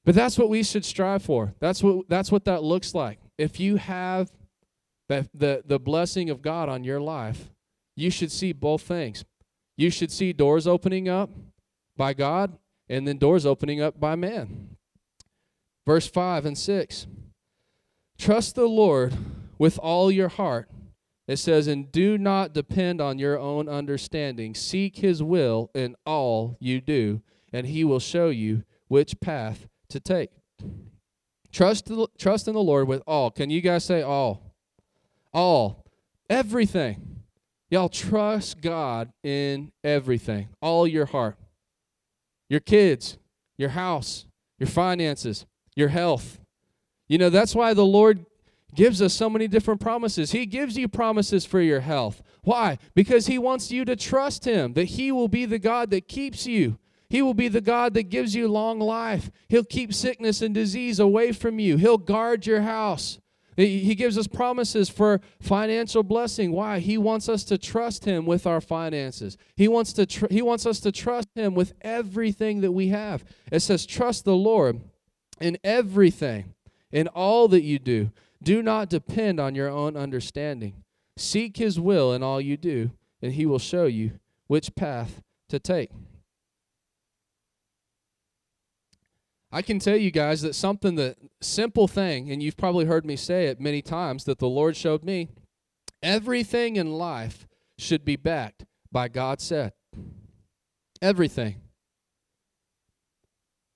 [0.09, 1.53] But that's what we should strive for.
[1.59, 3.19] That's what that's what that looks like.
[3.37, 4.31] If you have
[5.07, 7.51] the the, the blessing of God on your life,
[7.95, 9.23] you should see both things.
[9.77, 11.29] You should see doors opening up
[11.95, 12.57] by God
[12.89, 14.77] and then doors opening up by man.
[15.85, 17.05] Verse 5 and 6.
[18.17, 19.13] Trust the Lord
[19.59, 20.71] with all your heart.
[21.27, 24.55] It says, and do not depend on your own understanding.
[24.55, 27.21] Seek his will in all you do,
[27.53, 30.29] and he will show you which path to take.
[31.51, 33.31] Trust, the, trust in the Lord with all.
[33.31, 34.53] Can you guys say all?
[35.33, 35.85] All.
[36.29, 37.23] Everything.
[37.69, 40.49] Y'all trust God in everything.
[40.61, 41.37] All your heart.
[42.49, 43.17] Your kids,
[43.57, 44.25] your house,
[44.57, 46.39] your finances, your health.
[47.07, 48.25] You know, that's why the Lord
[48.75, 50.31] gives us so many different promises.
[50.31, 52.21] He gives you promises for your health.
[52.43, 52.77] Why?
[52.95, 56.45] Because He wants you to trust Him, that He will be the God that keeps
[56.45, 56.77] you.
[57.09, 59.31] He will be the God that gives you long life.
[59.47, 61.77] He'll keep sickness and disease away from you.
[61.77, 63.19] He'll guard your house.
[63.57, 66.53] He gives us promises for financial blessing.
[66.53, 66.79] Why?
[66.79, 69.35] He wants us to trust him with our finances.
[69.57, 73.25] He wants to tr- he wants us to trust him with everything that we have.
[73.51, 74.79] It says trust the Lord
[75.41, 76.53] in everything,
[76.89, 78.11] in all that you do.
[78.41, 80.85] Do not depend on your own understanding.
[81.17, 82.91] Seek his will in all you do,
[83.21, 85.91] and he will show you which path to take.
[89.51, 93.15] I can tell you guys that something that simple thing, and you've probably heard me
[93.15, 95.29] say it many times, that the Lord showed me
[96.03, 97.47] everything in life
[97.77, 99.73] should be backed by God said.
[101.01, 101.61] Everything.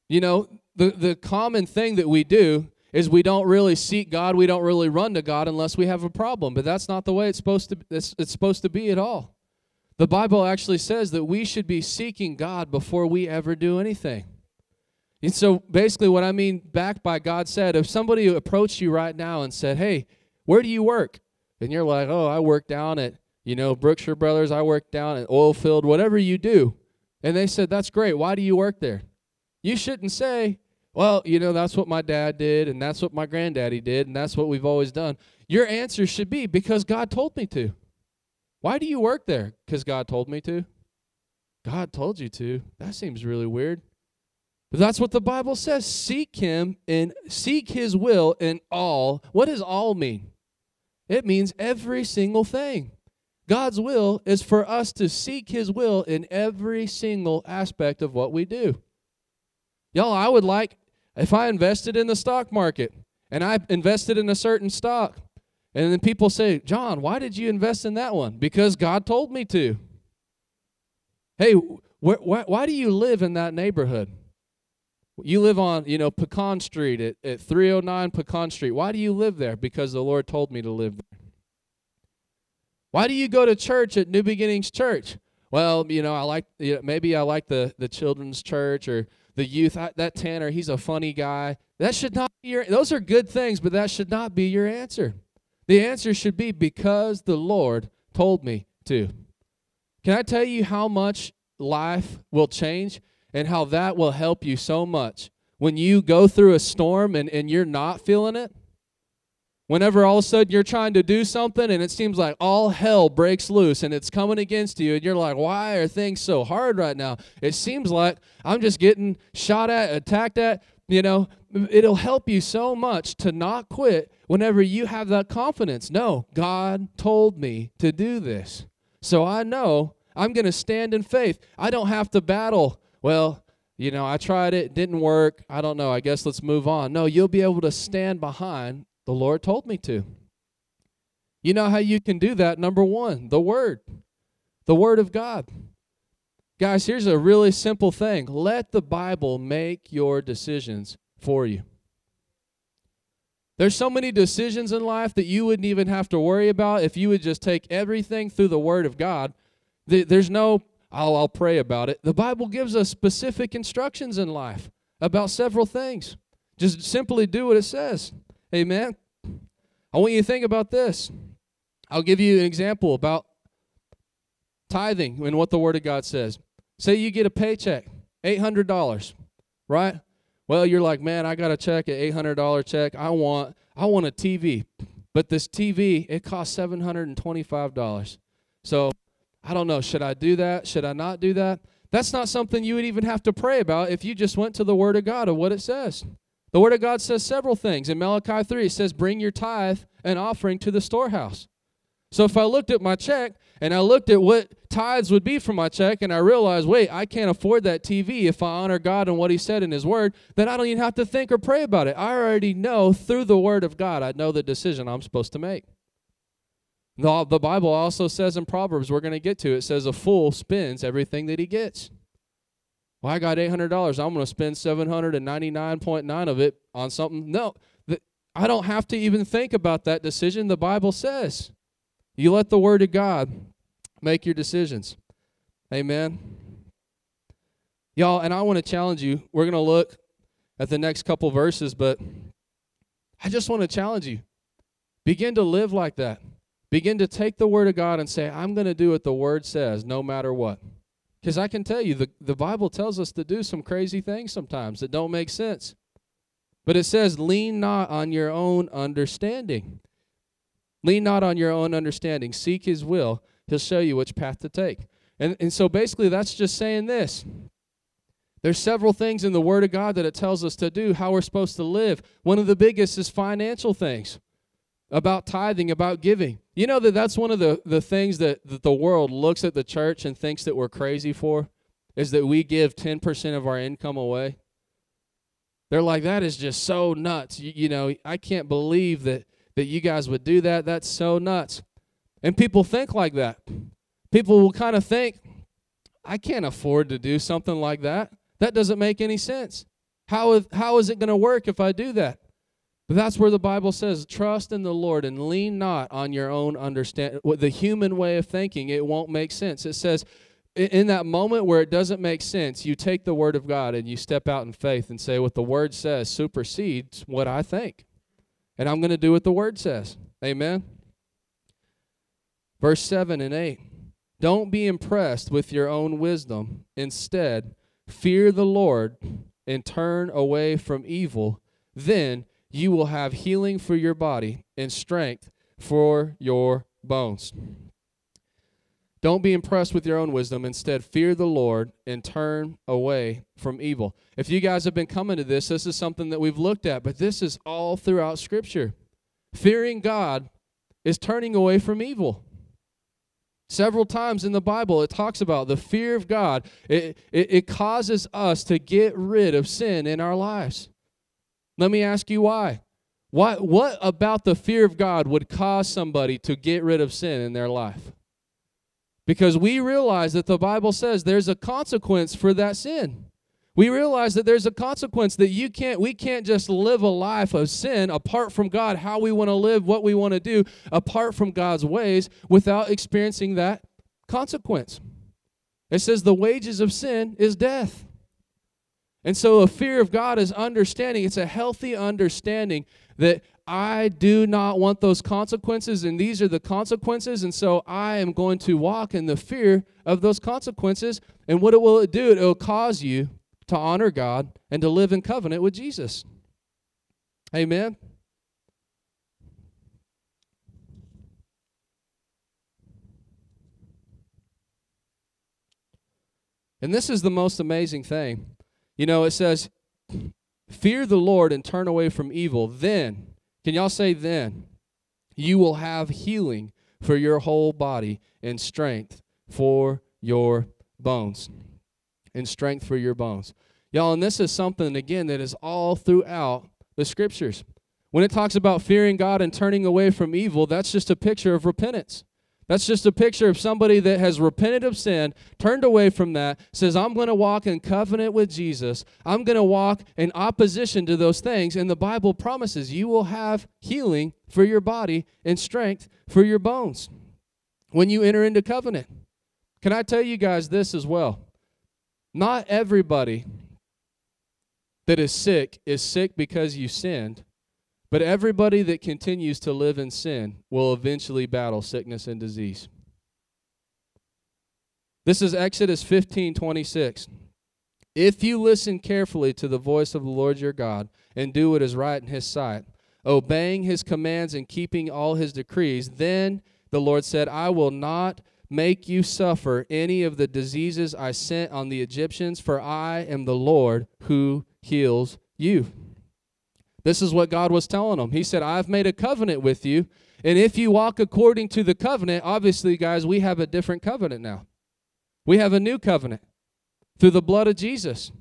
[0.10, 4.36] You know, the, the common thing that we do is we don't really seek God,
[4.36, 6.54] we don't really run to God unless we have a problem.
[6.54, 9.36] But that's not the way it's supposed to it's, it's supposed to be at all.
[9.98, 14.26] The Bible actually says that we should be seeking God before we ever do anything.
[15.24, 19.16] And so basically what I mean back by God said, if somebody approached you right
[19.16, 20.06] now and said, "Hey,
[20.46, 21.20] where do you work?"
[21.60, 23.16] and you're like, "Oh, I work down at,
[23.46, 26.76] you know, Brookshire Brothers, I work down at Oilfield, whatever you do."
[27.24, 28.18] And they said, "That's great.
[28.18, 29.04] Why do you work there?"
[29.64, 30.60] You shouldn't say,
[30.94, 34.16] well, you know, that's what my dad did, and that's what my granddaddy did, and
[34.16, 35.18] that's what we've always done.
[35.48, 37.74] Your answer should be because God told me to.
[38.62, 39.54] Why do you work there?
[39.66, 40.66] Because God told me to.
[41.66, 42.62] God told you to.
[42.78, 43.82] That seems really weird.
[44.80, 45.86] That's what the Bible says.
[45.86, 49.24] Seek him and seek his will in all.
[49.32, 50.32] What does all mean?
[51.08, 52.92] It means every single thing.
[53.48, 58.32] God's will is for us to seek his will in every single aspect of what
[58.32, 58.82] we do.
[59.94, 60.78] Y'all, I would like
[61.16, 62.94] if I invested in the stock market
[63.30, 65.18] and I invested in a certain stock,
[65.76, 68.38] and then people say, John, why did you invest in that one?
[68.38, 69.78] Because God told me to.
[71.38, 74.10] Hey, wh- wh- why do you live in that neighborhood?
[75.22, 78.72] You live on, you know, Pecan Street at, at 309 Pecan Street.
[78.72, 79.56] Why do you live there?
[79.56, 81.20] Because the Lord told me to live there.
[82.92, 85.18] Why do you go to church at New Beginnings Church?
[85.52, 89.08] Well, you know, I like you know, maybe I like the the children's church or
[89.36, 89.78] the youth.
[89.78, 91.58] I, that Tanner, he's a funny guy.
[91.78, 94.66] That should not be your, those are good things, but that should not be your
[94.66, 95.14] answer.
[95.68, 99.10] The answer should be because the Lord told me to.
[100.04, 103.00] Can I tell you how much life will change
[103.34, 107.30] and how that will help you so much when you go through a storm and,
[107.30, 108.54] and you're not feeling it?
[109.68, 112.70] Whenever all of a sudden you're trying to do something and it seems like all
[112.70, 116.44] hell breaks loose and it's coming against you, and you're like, why are things so
[116.44, 117.18] hard right now?
[117.42, 120.64] It seems like I'm just getting shot at, attacked at.
[120.90, 121.30] You know,
[121.70, 125.90] it'll help you so much to not quit whenever you have that confidence.
[125.90, 128.66] No, God told me to do this.
[129.02, 131.40] So I know I'm going to stand in faith.
[131.58, 132.82] I don't have to battle.
[133.04, 133.44] Well,
[133.78, 135.44] you know, I tried it, didn't work.
[135.50, 135.92] I don't know.
[135.92, 136.94] I guess let's move on.
[136.94, 140.06] No, you'll be able to stand behind the Lord told me to.
[141.42, 142.58] You know how you can do that?
[142.58, 143.82] Number one, the Word,
[144.66, 145.50] the Word of God.
[146.60, 151.64] Guys, here's a really simple thing let the Bible make your decisions for you.
[153.58, 156.96] There's so many decisions in life that you wouldn't even have to worry about if
[156.96, 159.34] you would just take everything through the Word of God.
[159.86, 160.64] There's no,
[160.94, 162.00] I'll, I'll pray about it.
[162.04, 164.70] The Bible gives us specific instructions in life
[165.02, 166.16] about several things.
[166.56, 168.14] Just simply do what it says.
[168.54, 168.96] Amen.
[169.92, 171.12] I want you to think about this.
[171.90, 173.26] I'll give you an example about
[174.70, 176.38] tithing and what the Word of God says.
[176.78, 177.86] Say you get a paycheck,
[178.24, 179.14] $800,
[179.68, 180.00] right?
[180.48, 182.96] Well, you're like, man, I got a check, an $800 check.
[182.96, 184.66] I want, I want a TV,
[185.14, 188.18] but this TV it costs $725.
[188.64, 188.92] So
[189.44, 190.68] I don't know, should I do that?
[190.68, 191.60] Should I not do that?
[191.92, 194.64] That's not something you would even have to pray about if you just went to
[194.64, 196.04] the Word of God of what it says.
[196.52, 197.90] The Word of God says several things.
[197.90, 201.48] In Malachi 3, it says, Bring your tithe and offering to the storehouse.
[202.12, 205.40] So if I looked at my check and I looked at what tithes would be
[205.40, 208.78] for my check and I realized, wait, I can't afford that TV if I honor
[208.78, 211.32] God and what He said in His Word, then I don't even have to think
[211.32, 211.96] or pray about it.
[211.98, 215.40] I already know through the Word of God, I know the decision I'm supposed to
[215.40, 215.66] make.
[216.98, 219.94] The, the Bible also says in Proverbs, we're going to get to it, says a
[219.94, 221.90] fool spends everything that he gets.
[223.02, 224.00] Well, I got $800.
[224.00, 227.32] I'm going to spend 799.9 of it on something.
[227.32, 227.56] No,
[227.88, 228.00] the,
[228.36, 230.48] I don't have to even think about that decision.
[230.48, 231.52] The Bible says
[232.16, 233.32] you let the Word of God
[234.02, 234.96] make your decisions.
[235.74, 236.20] Amen.
[237.96, 239.22] Y'all, and I want to challenge you.
[239.32, 239.98] We're going to look
[240.60, 242.00] at the next couple verses, but
[243.24, 244.20] I just want to challenge you.
[245.06, 246.22] Begin to live like that.
[246.74, 249.14] Begin to take the Word of God and say, I'm going to do what the
[249.14, 250.60] Word says, no matter what.
[251.22, 254.34] Because I can tell you, the, the Bible tells us to do some crazy things
[254.34, 255.76] sometimes that don't make sense.
[256.66, 259.82] But it says, lean not on your own understanding.
[260.84, 262.34] Lean not on your own understanding.
[262.34, 263.22] Seek His will.
[263.46, 264.88] He'll show you which path to take.
[265.20, 267.24] And, and so basically, that's just saying this.
[268.42, 271.12] There's several things in the Word of God that it tells us to do, how
[271.12, 272.02] we're supposed to live.
[272.24, 274.20] One of the biggest is financial things
[274.90, 276.40] about tithing, about giving.
[276.56, 279.54] You know that that's one of the, the things that, that the world looks at
[279.54, 281.50] the church and thinks that we're crazy for,
[281.96, 284.38] is that we give 10% of our income away.
[285.72, 287.40] They're like, that is just so nuts.
[287.40, 289.26] You, you know, I can't believe that,
[289.56, 290.66] that you guys would do that.
[290.66, 291.64] That's so nuts.
[292.22, 293.40] And people think like that.
[294.12, 295.22] People will kind of think,
[296.06, 298.12] I can't afford to do something like that.
[298.40, 299.66] That doesn't make any sense.
[300.08, 302.20] How is, how is it going to work if I do that?
[302.96, 306.58] That's where the Bible says, trust in the Lord and lean not on your own
[306.58, 307.20] understanding.
[307.24, 309.66] The human way of thinking, it won't make sense.
[309.66, 310.06] It says,
[310.56, 313.88] in that moment where it doesn't make sense, you take the word of God and
[313.88, 317.86] you step out in faith and say, what the word says supersedes what I think.
[318.58, 319.98] And I'm going to do what the word says.
[320.24, 320.64] Amen.
[322.62, 323.60] Verse 7 and 8.
[324.20, 326.66] Don't be impressed with your own wisdom.
[326.78, 327.56] Instead,
[327.88, 328.96] fear the Lord
[329.48, 331.42] and turn away from evil.
[331.76, 337.34] Then you will have healing for your body and strength for your bones.
[339.02, 340.46] Don't be impressed with your own wisdom.
[340.46, 343.98] Instead, fear the Lord and turn away from evil.
[344.16, 346.84] If you guys have been coming to this, this is something that we've looked at,
[346.84, 348.74] but this is all throughout Scripture.
[349.34, 350.30] Fearing God
[350.86, 352.24] is turning away from evil.
[353.50, 356.46] Several times in the Bible, it talks about the fear of God.
[356.70, 360.70] It, it, it causes us to get rid of sin in our lives.
[361.58, 362.62] Let me ask you why.
[363.12, 367.22] What, what about the fear of God would cause somebody to get rid of sin
[367.22, 367.92] in their life?
[369.06, 373.06] Because we realize that the Bible says there's a consequence for that sin.
[373.56, 377.36] We realize that there's a consequence that you can't we can't just live a life
[377.36, 380.44] of sin apart from God, how we want to live, what we want to do,
[380.72, 383.64] apart from God's ways without experiencing that
[384.08, 384.80] consequence.
[385.70, 387.86] It says the wages of sin is death.
[389.06, 391.04] And so a fear of God is understanding.
[391.04, 392.66] It's a healthy understanding
[392.98, 397.98] that I do not want those consequences, and these are the consequences, and so I
[397.98, 401.02] am going to walk in the fear of those consequences.
[401.28, 402.12] And what it will it do?
[402.12, 403.10] It will cause you
[403.48, 406.06] to honor God and to live in covenant with Jesus.
[407.36, 407.76] Amen.
[416.62, 418.33] And this is the most amazing thing
[418.78, 419.50] you know, it says,
[420.50, 422.48] Fear the Lord and turn away from evil.
[422.48, 423.08] Then,
[423.44, 424.46] can y'all say then?
[425.16, 426.52] You will have healing
[426.82, 430.48] for your whole body and strength for your
[430.80, 431.30] bones.
[432.14, 433.34] And strength for your bones.
[433.72, 437.44] Y'all, and this is something, again, that is all throughout the scriptures.
[437.92, 441.34] When it talks about fearing God and turning away from evil, that's just a picture
[441.34, 442.04] of repentance.
[442.48, 446.40] That's just a picture of somebody that has repented of sin, turned away from that,
[446.52, 448.84] says, I'm going to walk in covenant with Jesus.
[449.06, 451.56] I'm going to walk in opposition to those things.
[451.56, 456.40] And the Bible promises you will have healing for your body and strength for your
[456.40, 456.90] bones
[457.72, 458.88] when you enter into covenant.
[459.62, 461.20] Can I tell you guys this as well?
[462.14, 463.26] Not everybody
[464.86, 467.24] that is sick is sick because you sinned.
[467.94, 472.68] But everybody that continues to live in sin will eventually battle sickness and disease.
[475.06, 477.08] This is Exodus 15 26.
[477.94, 481.62] If you listen carefully to the voice of the Lord your God and do what
[481.62, 482.66] is right in his sight,
[483.06, 486.42] obeying his commands and keeping all his decrees, then
[486.72, 491.52] the Lord said, I will not make you suffer any of the diseases I sent
[491.52, 495.68] on the Egyptians, for I am the Lord who heals you.
[496.86, 498.12] This is what God was telling them.
[498.12, 499.88] He said, I've made a covenant with you.
[500.24, 504.22] And if you walk according to the covenant, obviously, guys, we have a different covenant
[504.22, 504.46] now.
[505.26, 506.22] We have a new covenant
[507.00, 508.12] through the blood of Jesus.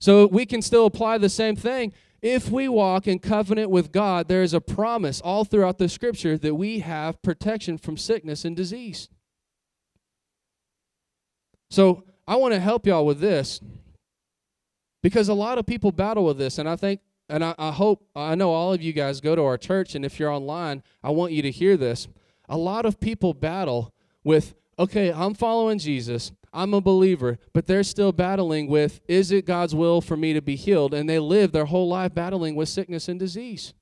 [0.00, 1.92] So we can still apply the same thing.
[2.20, 6.38] If we walk in covenant with God, there is a promise all throughout the scripture
[6.38, 9.08] that we have protection from sickness and disease.
[11.70, 13.60] So I want to help y'all with this
[15.02, 18.06] because a lot of people battle with this, and I think, and I, I, hope,
[18.14, 21.10] I know all of you guys go to our church, and if you're online, I
[21.10, 22.08] want you to hear this.
[22.48, 27.82] A lot of people battle with, okay, I'm following Jesus, I'm a believer, but they're
[27.82, 30.94] still battling with, is it God's will for me to be healed?
[30.94, 33.74] And they live their whole life battling with sickness and disease.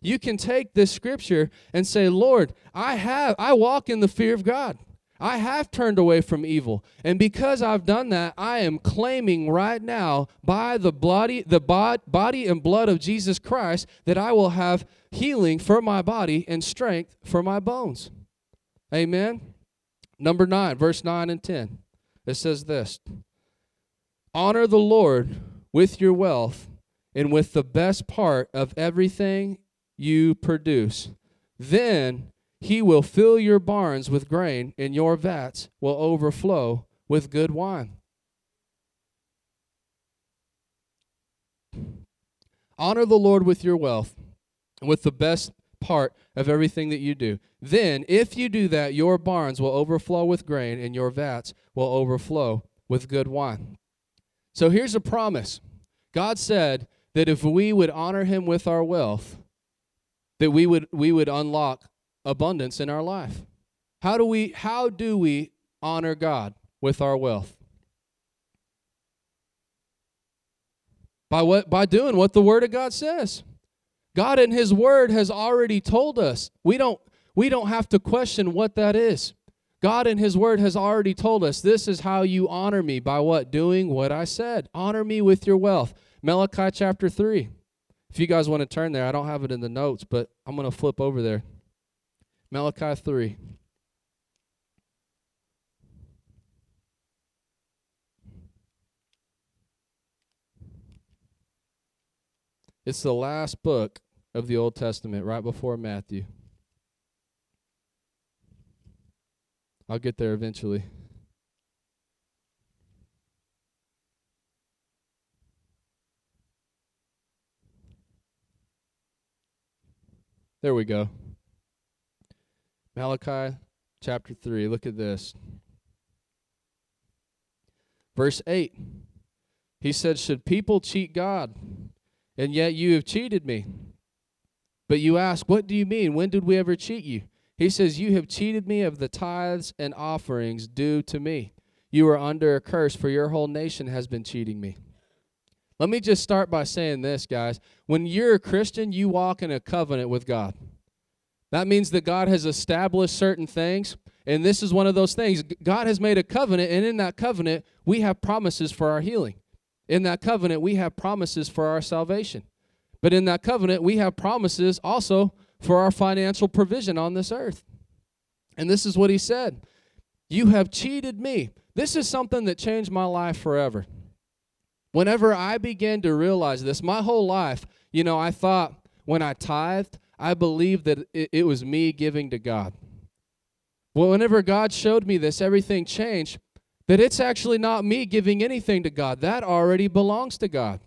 [0.00, 4.32] You can take this scripture and say, Lord, I have, I walk in the fear
[4.32, 4.78] of God.
[5.20, 6.82] I have turned away from evil.
[7.04, 12.46] And because I've done that, I am claiming right now by the bloody the body
[12.46, 17.16] and blood of Jesus Christ that I will have healing for my body and strength
[17.24, 18.10] for my bones.
[18.94, 19.54] Amen.
[20.18, 21.78] Number 9, verse 9 and 10.
[22.26, 23.00] It says this.
[24.34, 25.36] Honor the Lord
[25.72, 26.68] with your wealth
[27.14, 29.58] and with the best part of everything
[29.96, 31.10] you produce.
[31.58, 32.30] Then
[32.60, 37.96] he will fill your barns with grain, and your vats will overflow with good wine.
[42.78, 44.14] Honor the Lord with your wealth
[44.80, 47.38] and with the best part of everything that you do.
[47.60, 51.92] Then, if you do that, your barns will overflow with grain, and your vats will
[51.92, 53.76] overflow with good wine.
[54.54, 55.60] So here's a promise
[56.12, 59.38] God said that if we would honor him with our wealth,
[60.38, 61.89] that we would, we would unlock
[62.24, 63.42] abundance in our life.
[64.02, 65.52] How do we how do we
[65.82, 67.56] honor God with our wealth?
[71.28, 73.42] By what by doing what the word of God says.
[74.16, 76.50] God in his word has already told us.
[76.64, 77.00] We don't
[77.34, 79.34] we don't have to question what that is.
[79.82, 83.20] God in his word has already told us this is how you honor me by
[83.20, 84.68] what doing what I said.
[84.74, 85.94] Honor me with your wealth.
[86.22, 87.48] Malachi chapter 3.
[88.10, 90.30] If you guys want to turn there, I don't have it in the notes, but
[90.44, 91.44] I'm going to flip over there.
[92.52, 93.36] Malachi 3.
[102.84, 104.00] It's the last book
[104.34, 106.24] of the Old Testament, right before Matthew.
[109.88, 110.84] I'll get there eventually.
[120.62, 121.08] There we go.
[123.00, 123.56] Malachi
[124.02, 124.68] chapter 3.
[124.68, 125.32] Look at this.
[128.14, 128.74] Verse 8.
[129.80, 131.54] He said, Should people cheat God?
[132.36, 133.64] And yet you have cheated me.
[134.86, 136.12] But you ask, What do you mean?
[136.12, 137.22] When did we ever cheat you?
[137.56, 141.54] He says, You have cheated me of the tithes and offerings due to me.
[141.90, 144.76] You are under a curse, for your whole nation has been cheating me.
[145.78, 147.60] Let me just start by saying this, guys.
[147.86, 150.54] When you're a Christian, you walk in a covenant with God.
[151.50, 153.96] That means that God has established certain things,
[154.26, 155.42] and this is one of those things.
[155.62, 159.34] God has made a covenant, and in that covenant, we have promises for our healing.
[159.88, 162.44] In that covenant, we have promises for our salvation.
[163.02, 167.64] But in that covenant, we have promises also for our financial provision on this earth.
[168.56, 169.62] And this is what he said
[170.28, 171.50] You have cheated me.
[171.74, 173.86] This is something that changed my life forever.
[174.92, 178.74] Whenever I began to realize this, my whole life, you know, I thought
[179.04, 182.74] when I tithed, I believed that it, it was me giving to God.
[183.94, 186.38] Well, whenever God showed me this, everything changed.
[186.86, 190.80] That it's actually not me giving anything to God, that already belongs to God.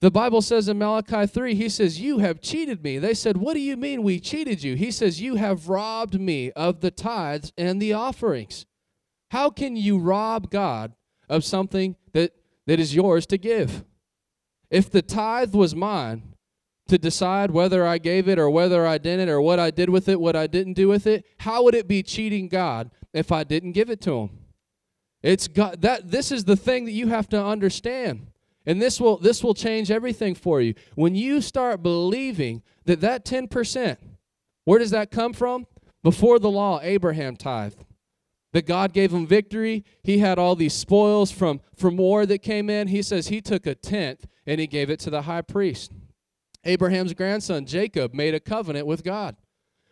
[0.00, 2.98] The Bible says in Malachi 3, he says, You have cheated me.
[2.98, 4.74] They said, What do you mean we cheated you?
[4.74, 8.64] He says, You have robbed me of the tithes and the offerings.
[9.30, 10.94] How can you rob God
[11.28, 12.32] of something that,
[12.66, 13.84] that is yours to give?
[14.70, 16.34] If the tithe was mine,
[16.88, 20.08] to decide whether I gave it or whether I didn't or what I did with
[20.08, 23.44] it, what I didn't do with it, how would it be cheating God if I
[23.44, 24.30] didn't give it to him?
[25.22, 28.28] It's God that this is the thing that you have to understand.
[28.66, 30.74] And this will this will change everything for you.
[30.94, 33.96] When you start believing that that 10%,
[34.64, 35.66] where does that come from?
[36.02, 37.84] Before the law, Abraham tithed.
[38.52, 39.84] That God gave him victory.
[40.02, 42.88] He had all these spoils from, from war that came in.
[42.88, 45.92] He says he took a tenth and he gave it to the high priest.
[46.64, 49.36] Abraham's grandson, Jacob, made a covenant with God.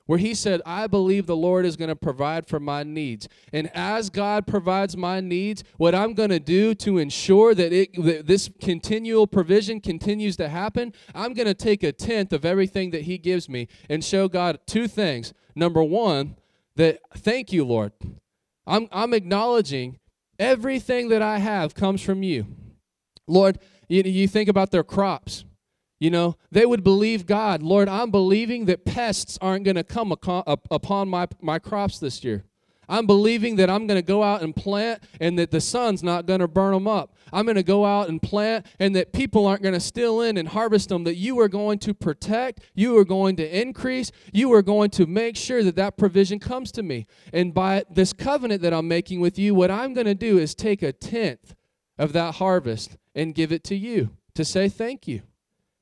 [0.07, 3.29] where he said, I believe the Lord is going to provide for my needs.
[3.53, 7.93] And as God provides my needs, what I'm going to do to ensure that, it,
[8.03, 12.91] that this continual provision continues to happen, I'm going to take a tenth of everything
[12.93, 15.35] that he gives me and show God two things.
[15.55, 16.37] Number one,
[16.77, 17.93] that thank you, Lord.
[18.67, 19.99] I'm, I'm acknowledging
[20.39, 22.47] everything that I have comes from you.
[23.27, 23.59] Lord,
[23.89, 25.45] you, you think about their crops.
[25.99, 27.62] You know, they would believe God.
[27.62, 32.44] Lord, I'm believing that pests aren't going to come upon my, my crops this year.
[32.88, 36.26] I'm believing that I'm going to go out and plant and that the sun's not
[36.26, 37.14] going to burn them up.
[37.32, 40.36] I'm going to go out and plant and that people aren't going to steal in
[40.36, 44.53] and harvest them, that you are going to protect, you are going to increase, you
[44.53, 47.07] are going to make sure that that provision comes to me.
[47.32, 50.55] And by this covenant that I'm making with you, what I'm going to do is
[50.55, 51.55] take a tenth
[51.99, 55.22] of that harvest and give it to you to say thank you.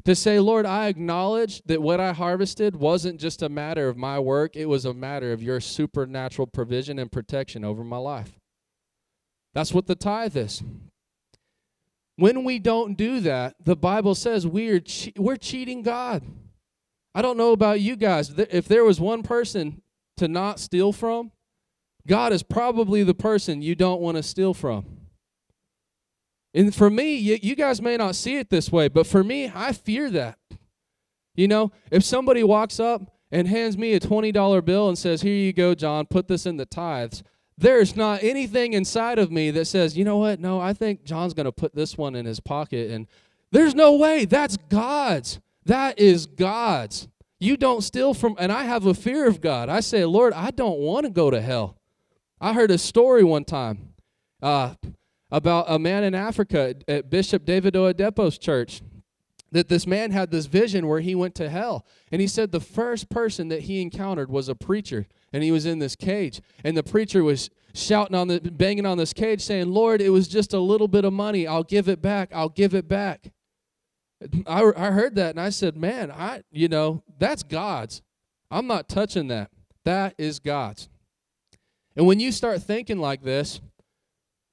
[0.04, 4.18] To say, Lord, I acknowledge that what I harvested wasn't just a matter of my
[4.18, 8.38] work, it was a matter of your supernatural provision and protection over my life.
[9.54, 10.62] That's what the tithe is.
[12.16, 16.22] When we don't do that, the Bible says we're, che- we're cheating God.
[17.14, 18.32] I don't know about you guys.
[18.36, 19.80] If there was one person
[20.18, 21.32] to not steal from,
[22.06, 25.03] God is probably the person you don't want to steal from.
[26.54, 29.50] And for me, you, you guys may not see it this way, but for me,
[29.52, 30.38] I fear that.
[31.34, 33.02] You know, if somebody walks up
[33.32, 36.56] and hands me a $20 bill and says, Here you go, John, put this in
[36.56, 37.24] the tithes,
[37.58, 40.38] there's not anything inside of me that says, You know what?
[40.38, 42.90] No, I think John's going to put this one in his pocket.
[42.90, 43.08] And
[43.50, 44.24] there's no way.
[44.24, 45.40] That's God's.
[45.64, 47.08] That is God's.
[47.40, 49.68] You don't steal from, and I have a fear of God.
[49.68, 51.78] I say, Lord, I don't want to go to hell.
[52.40, 53.94] I heard a story one time.
[54.40, 54.74] Uh,
[55.30, 58.82] about a man in Africa at Bishop David Oyedepo's church.
[59.52, 61.86] That this man had this vision where he went to hell.
[62.10, 65.06] And he said the first person that he encountered was a preacher.
[65.32, 66.40] And he was in this cage.
[66.64, 70.26] And the preacher was shouting on the banging on this cage saying, Lord, it was
[70.26, 71.46] just a little bit of money.
[71.46, 72.30] I'll give it back.
[72.34, 73.32] I'll give it back.
[74.46, 78.02] I, I heard that and I said, man, I you know, that's God's.
[78.50, 79.50] I'm not touching that.
[79.84, 80.88] That is God's.
[81.96, 83.60] And when you start thinking like this,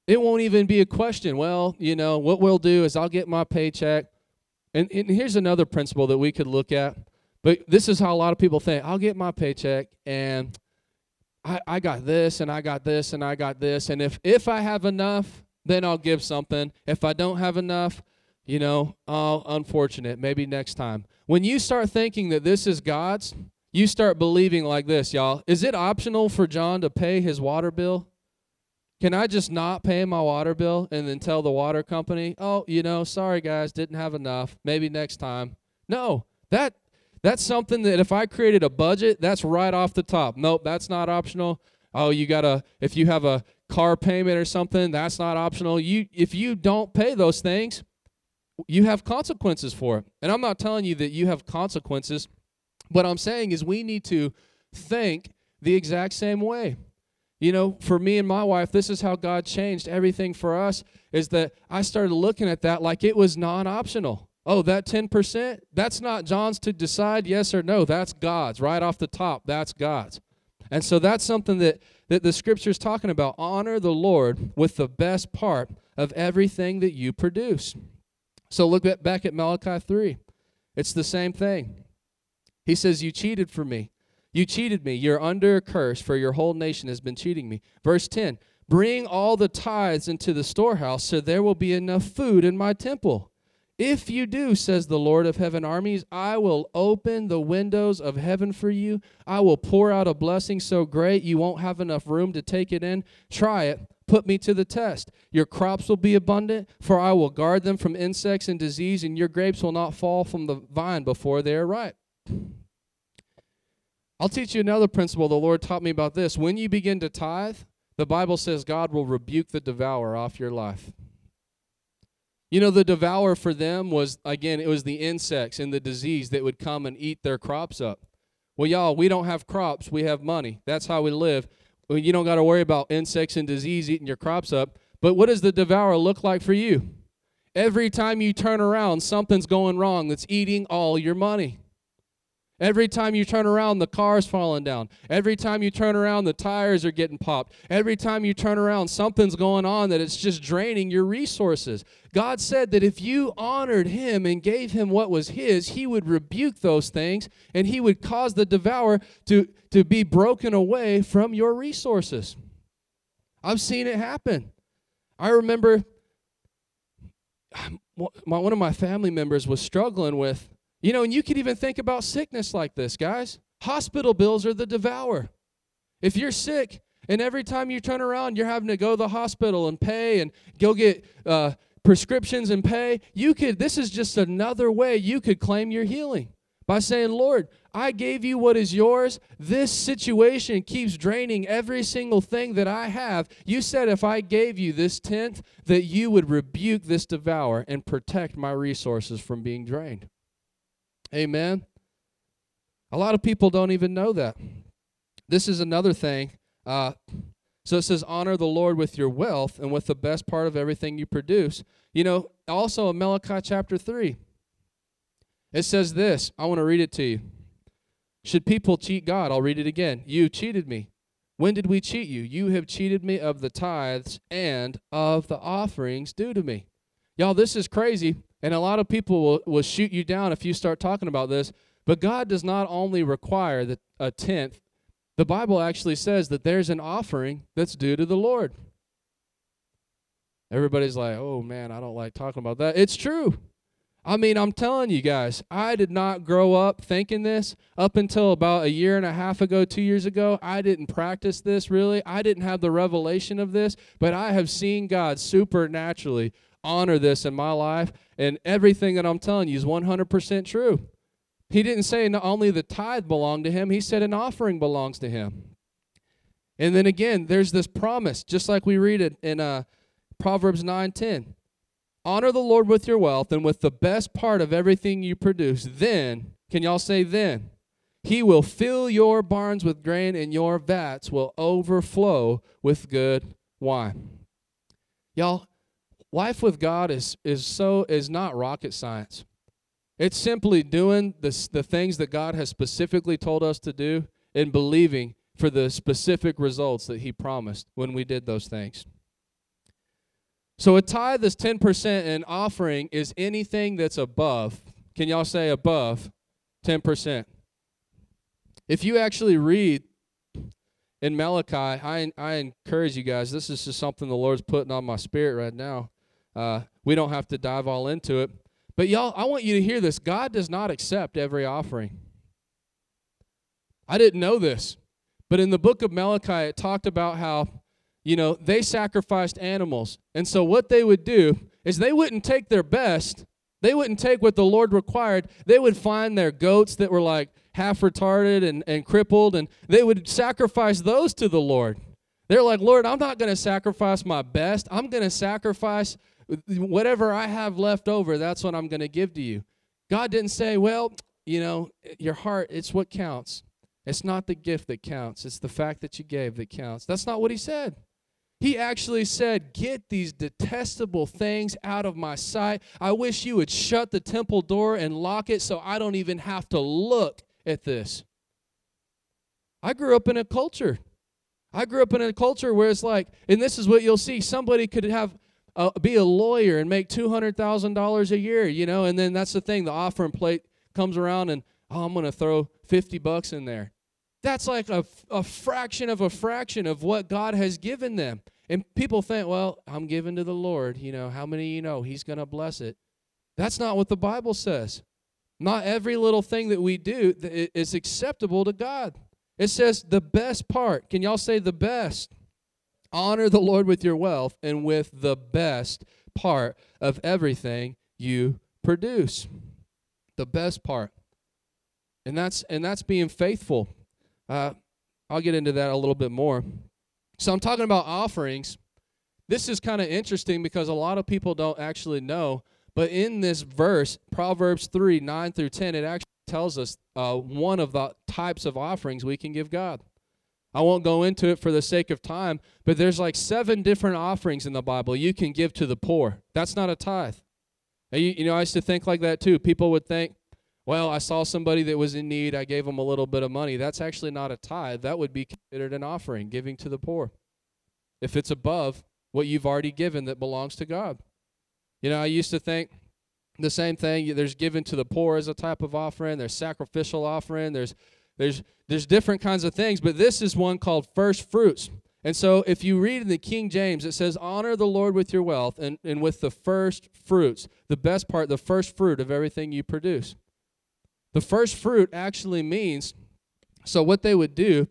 [0.06, 1.36] it won't even be a question.
[1.36, 4.06] Well, you know, what we'll do is I'll get my paycheck.
[4.74, 6.96] And, and here's another principle that we could look at.
[7.42, 8.84] But this is how a lot of people think.
[8.84, 10.56] I'll get my paycheck and
[11.44, 13.90] I, I got this and I got this and I got this.
[13.90, 16.72] And if, if I have enough, then I'll give something.
[16.86, 18.02] If I don't have enough,
[18.44, 21.04] you know, oh, unfortunate, maybe next time.
[21.26, 23.34] When you start thinking that this is God's,
[23.72, 25.42] you start believing like this, y'all.
[25.46, 28.08] Is it optional for John to pay his water bill?
[29.02, 32.64] Can I just not pay my water bill and then tell the water company, "Oh,
[32.68, 34.56] you know, sorry guys, didn't have enough.
[34.64, 35.56] Maybe next time."
[35.88, 36.24] No.
[36.50, 36.76] That
[37.20, 40.36] that's something that if I created a budget, that's right off the top.
[40.36, 41.60] Nope, that's not optional.
[41.92, 45.80] Oh, you got to if you have a car payment or something, that's not optional.
[45.80, 47.82] You if you don't pay those things,
[48.68, 50.04] you have consequences for it.
[50.22, 52.28] And I'm not telling you that you have consequences.
[52.88, 54.32] What I'm saying is we need to
[54.72, 56.76] think the exact same way.
[57.42, 60.84] You know, for me and my wife, this is how God changed everything for us
[61.10, 64.28] is that I started looking at that like it was non optional.
[64.46, 67.84] Oh, that 10%, that's not John's to decide yes or no.
[67.84, 69.42] That's God's right off the top.
[69.44, 70.20] That's God's.
[70.70, 73.34] And so that's something that, that the scripture is talking about.
[73.38, 77.74] Honor the Lord with the best part of everything that you produce.
[78.50, 80.16] So look back at Malachi 3.
[80.76, 81.74] It's the same thing.
[82.64, 83.91] He says, You cheated for me.
[84.32, 84.94] You cheated me.
[84.94, 87.60] You're under a curse, for your whole nation has been cheating me.
[87.84, 92.44] Verse 10 Bring all the tithes into the storehouse, so there will be enough food
[92.44, 93.30] in my temple.
[93.78, 98.16] If you do, says the Lord of heaven armies, I will open the windows of
[98.16, 99.00] heaven for you.
[99.26, 102.70] I will pour out a blessing so great you won't have enough room to take
[102.70, 103.02] it in.
[103.30, 103.80] Try it.
[104.06, 105.10] Put me to the test.
[105.30, 109.18] Your crops will be abundant, for I will guard them from insects and disease, and
[109.18, 111.96] your grapes will not fall from the vine before they are ripe.
[114.22, 116.38] I'll teach you another principle the Lord taught me about this.
[116.38, 117.56] When you begin to tithe,
[117.96, 120.92] the Bible says God will rebuke the devourer off your life.
[122.48, 126.30] You know, the devourer for them was, again, it was the insects and the disease
[126.30, 128.06] that would come and eat their crops up.
[128.56, 130.60] Well, y'all, we don't have crops, we have money.
[130.66, 131.48] That's how we live.
[131.88, 134.78] Well, you don't got to worry about insects and disease eating your crops up.
[135.00, 136.90] But what does the devourer look like for you?
[137.56, 141.58] Every time you turn around, something's going wrong that's eating all your money.
[142.62, 144.88] Every time you turn around, the car's falling down.
[145.10, 147.54] Every time you turn around, the tires are getting popped.
[147.68, 151.84] Every time you turn around, something's going on that it's just draining your resources.
[152.14, 156.06] God said that if you honored him and gave him what was his, he would
[156.06, 161.34] rebuke those things and he would cause the devourer to, to be broken away from
[161.34, 162.36] your resources.
[163.42, 164.52] I've seen it happen.
[165.18, 165.84] I remember
[167.96, 170.48] one of my family members was struggling with
[170.82, 173.38] you know, and you could even think about sickness like this, guys.
[173.62, 175.30] Hospital bills are the devour.
[176.02, 179.08] If you're sick and every time you turn around, you're having to go to the
[179.08, 181.52] hospital and pay and go get uh,
[181.84, 186.28] prescriptions and pay, you could, this is just another way you could claim your healing
[186.66, 189.20] by saying, Lord, I gave you what is yours.
[189.38, 193.28] This situation keeps draining every single thing that I have.
[193.44, 197.86] You said if I gave you this tenth, that you would rebuke this devour and
[197.86, 200.08] protect my resources from being drained.
[201.14, 201.66] Amen.
[202.90, 204.36] A lot of people don't even know that.
[205.28, 206.32] This is another thing.
[206.66, 206.92] Uh,
[207.64, 210.56] so it says, honor the Lord with your wealth and with the best part of
[210.56, 211.62] everything you produce.
[211.94, 214.16] You know, also in Malachi chapter 3,
[215.52, 216.32] it says this.
[216.38, 217.20] I want to read it to you.
[218.24, 219.30] Should people cheat God?
[219.30, 220.02] I'll read it again.
[220.06, 220.88] You cheated me.
[221.36, 222.22] When did we cheat you?
[222.22, 226.66] You have cheated me of the tithes and of the offerings due to me.
[227.16, 228.16] Y'all, this is crazy.
[228.42, 231.28] And a lot of people will, will shoot you down if you start talking about
[231.28, 231.52] this.
[231.86, 234.60] But God does not only require that a tenth,
[235.16, 238.52] the Bible actually says that there's an offering that's due to the Lord.
[240.50, 242.76] Everybody's like, oh man, I don't like talking about that.
[242.76, 243.38] It's true.
[244.04, 248.32] I mean, I'm telling you guys, I did not grow up thinking this up until
[248.32, 250.40] about a year and a half ago, two years ago.
[250.42, 252.02] I didn't practice this really.
[252.04, 256.32] I didn't have the revelation of this, but I have seen God supernaturally
[256.64, 257.92] honor this in my life.
[258.18, 260.88] And everything that I'm telling you is 100% true.
[261.50, 264.98] He didn't say not only the tithe belonged to him, he said an offering belongs
[265.00, 265.56] to him.
[266.58, 269.64] And then again, there's this promise, just like we read it in uh,
[270.18, 271.34] Proverbs 9:10.
[272.04, 275.68] Honor the Lord with your wealth and with the best part of everything you produce.
[275.70, 277.50] Then, can y'all say then?
[278.02, 284.24] He will fill your barns with grain and your vats will overflow with good wine.
[285.14, 285.46] Y'all,
[286.12, 289.24] life with God is is so is not rocket science.
[289.98, 294.52] It's simply doing the the things that God has specifically told us to do and
[294.52, 298.86] believing for the specific results that he promised when we did those things.
[300.58, 304.62] So a tithe is 10% and offering is anything that's above.
[304.94, 306.12] Can y'all say above
[306.64, 307.24] 10%?
[308.68, 309.82] If you actually read
[311.00, 314.84] in Malachi, I, I encourage you guys, this is just something the Lord's putting on
[314.84, 315.90] my spirit right now.
[316.34, 318.30] Uh, we don't have to dive all into it.
[318.76, 319.98] But y'all, I want you to hear this.
[319.98, 321.98] God does not accept every offering.
[323.86, 324.76] I didn't know this,
[325.28, 327.48] but in the book of Malachi, it talked about how,
[328.04, 329.98] you know, they sacrificed animals.
[330.14, 333.26] And so what they would do is they wouldn't take their best,
[333.60, 335.28] they wouldn't take what the Lord required.
[335.46, 339.82] They would find their goats that were like half retarded and, and crippled, and they
[339.82, 341.78] would sacrifice those to the Lord.
[342.28, 344.66] They're like, Lord, I'm not going to sacrifice my best.
[344.70, 345.96] I'm going to sacrifice
[346.46, 349.44] whatever I have left over, that's what I'm going to give to you.
[349.90, 350.92] God didn't say, well,
[351.26, 351.68] you know,
[351.98, 353.42] your heart, it's what counts.
[353.84, 356.86] It's not the gift that counts, it's the fact that you gave that counts.
[356.86, 357.76] That's not what he said.
[358.42, 362.60] He actually said, Get these detestable things out of my sight.
[362.80, 366.18] I wish you would shut the temple door and lock it so I don't even
[366.18, 368.02] have to look at this.
[369.62, 370.80] I grew up in a culture.
[371.52, 374.20] I grew up in a culture where it's like, and this is what you'll see
[374.20, 375.16] somebody could have
[375.56, 379.40] uh, be a lawyer and make $200,000 a year, you know, and then that's the
[379.40, 379.64] thing.
[379.64, 380.44] The offering plate
[380.74, 383.72] comes around and, oh, I'm going to throw 50 bucks in there.
[384.22, 388.20] That's like a, a fraction of a fraction of what God has given them.
[388.48, 390.76] And people think, well, I'm giving to the Lord.
[390.76, 392.76] You know, how many you know He's going to bless it?
[393.36, 394.82] That's not what the Bible says.
[395.40, 398.98] Not every little thing that we do is acceptable to God.
[399.38, 400.88] It says the best part.
[400.88, 402.14] Can y'all say the best?
[402.92, 405.84] Honor the Lord with your wealth and with the best
[406.14, 409.28] part of everything you produce.
[410.16, 410.90] The best part.
[412.04, 413.68] And that's and that's being faithful.
[414.28, 414.54] Uh,
[415.08, 416.44] I'll get into that a little bit more.
[417.18, 418.58] So I'm talking about offerings.
[419.28, 422.42] This is kind of interesting because a lot of people don't actually know.
[422.74, 427.60] But in this verse, Proverbs 3 9 through 10, it actually tells us uh, one
[427.60, 429.82] of the types of offerings we can give God.
[430.54, 433.96] I won't go into it for the sake of time, but there's like seven different
[433.96, 436.18] offerings in the Bible you can give to the poor.
[436.34, 437.16] That's not a tithe.
[437.90, 439.38] You, you know, I used to think like that too.
[439.38, 440.14] People would think,
[440.66, 442.34] Well, I saw somebody that was in need.
[442.34, 443.56] I gave them a little bit of money.
[443.56, 444.82] That's actually not a tithe.
[444.82, 447.12] That would be considered an offering, giving to the poor.
[448.00, 448.82] If it's above
[449.12, 450.98] what you've already given that belongs to God.
[451.82, 452.70] You know, I used to think
[453.38, 454.14] the same thing.
[454.14, 456.18] There's given to the poor as a type of offering.
[456.18, 457.52] There's sacrificial offering.
[457.52, 457.74] There's
[458.18, 461.70] there's there's different kinds of things, but this is one called first fruits.
[462.04, 465.12] And so if you read in the King James, it says, Honor the Lord with
[465.12, 469.10] your wealth and, and with the first fruits, the best part, the first fruit of
[469.10, 470.16] everything you produce.
[471.12, 472.94] The first fruit actually means
[473.64, 474.66] so what they would do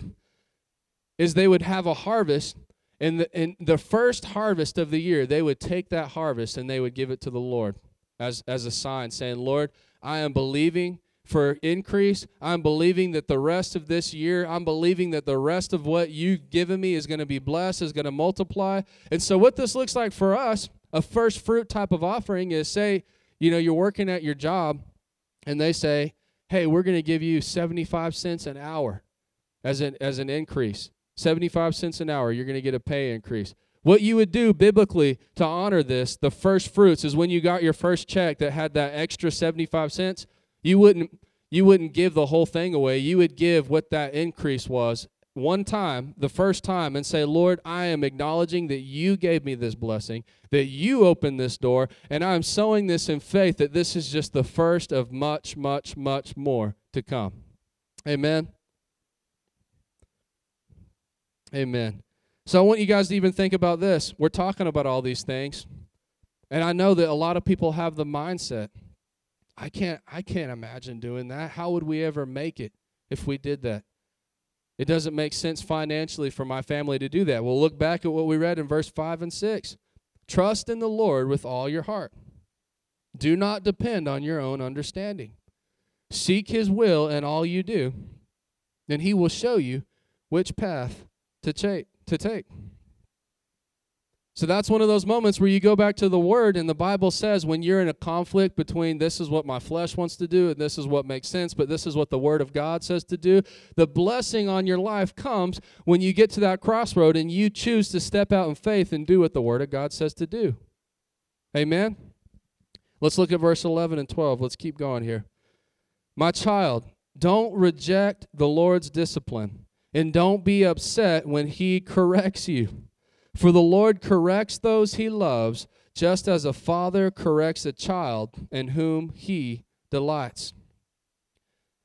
[1.17, 2.57] is they would have a harvest
[2.99, 6.69] and the in the first harvest of the year they would take that harvest and
[6.69, 7.77] they would give it to the Lord
[8.19, 9.71] as as a sign saying Lord
[10.01, 10.99] I am believing
[11.31, 15.73] for increase I'm believing that the rest of this year I'm believing that the rest
[15.73, 19.23] of what you've given me is going to be blessed is going to multiply and
[19.23, 23.03] so what this looks like for us a first fruit type of offering is say
[23.39, 24.81] you know you're working at your job
[25.47, 26.13] and they say
[26.51, 29.03] hey, we're going to give you 75 cents an hour
[29.63, 30.91] as an, as an increase.
[31.15, 33.55] 75 cents an hour, you're going to get a pay increase.
[33.83, 37.63] What you would do biblically to honor this, the first fruits, is when you got
[37.63, 40.27] your first check that had that extra 75 cents,
[40.63, 41.17] you wouldn't
[41.49, 42.97] you wouldn't give the whole thing away.
[42.97, 47.59] You would give what that increase was one time, the first time, and say, Lord,
[47.63, 52.23] I am acknowledging that you gave me this blessing, that you opened this door, and
[52.23, 56.35] I'm sowing this in faith that this is just the first of much, much, much
[56.35, 57.33] more to come.
[58.07, 58.49] Amen.
[61.53, 62.01] Amen.
[62.45, 64.13] So I want you guys to even think about this.
[64.17, 65.67] We're talking about all these things.
[66.49, 68.69] And I know that a lot of people have the mindset,
[69.61, 71.51] I can't I can't imagine doing that.
[71.51, 72.73] How would we ever make it
[73.11, 73.83] if we did that?
[74.79, 77.43] It doesn't make sense financially for my family to do that.
[77.43, 79.77] We'll look back at what we read in verse 5 and 6.
[80.27, 82.11] Trust in the Lord with all your heart.
[83.15, 85.33] Do not depend on your own understanding.
[86.09, 87.93] Seek his will in all you do,
[88.89, 89.83] and he will show you
[90.29, 91.05] which path
[91.43, 92.47] to, take to take.
[94.41, 96.73] So that's one of those moments where you go back to the word, and the
[96.73, 100.27] Bible says when you're in a conflict between this is what my flesh wants to
[100.27, 102.83] do and this is what makes sense, but this is what the word of God
[102.83, 103.43] says to do,
[103.75, 107.89] the blessing on your life comes when you get to that crossroad and you choose
[107.89, 110.57] to step out in faith and do what the word of God says to do.
[111.55, 111.95] Amen?
[112.99, 114.41] Let's look at verse 11 and 12.
[114.41, 115.25] Let's keep going here.
[116.15, 116.85] My child,
[117.15, 122.85] don't reject the Lord's discipline, and don't be upset when he corrects you.
[123.35, 128.69] For the Lord corrects those he loves, just as a father corrects a child in
[128.69, 130.53] whom he delights.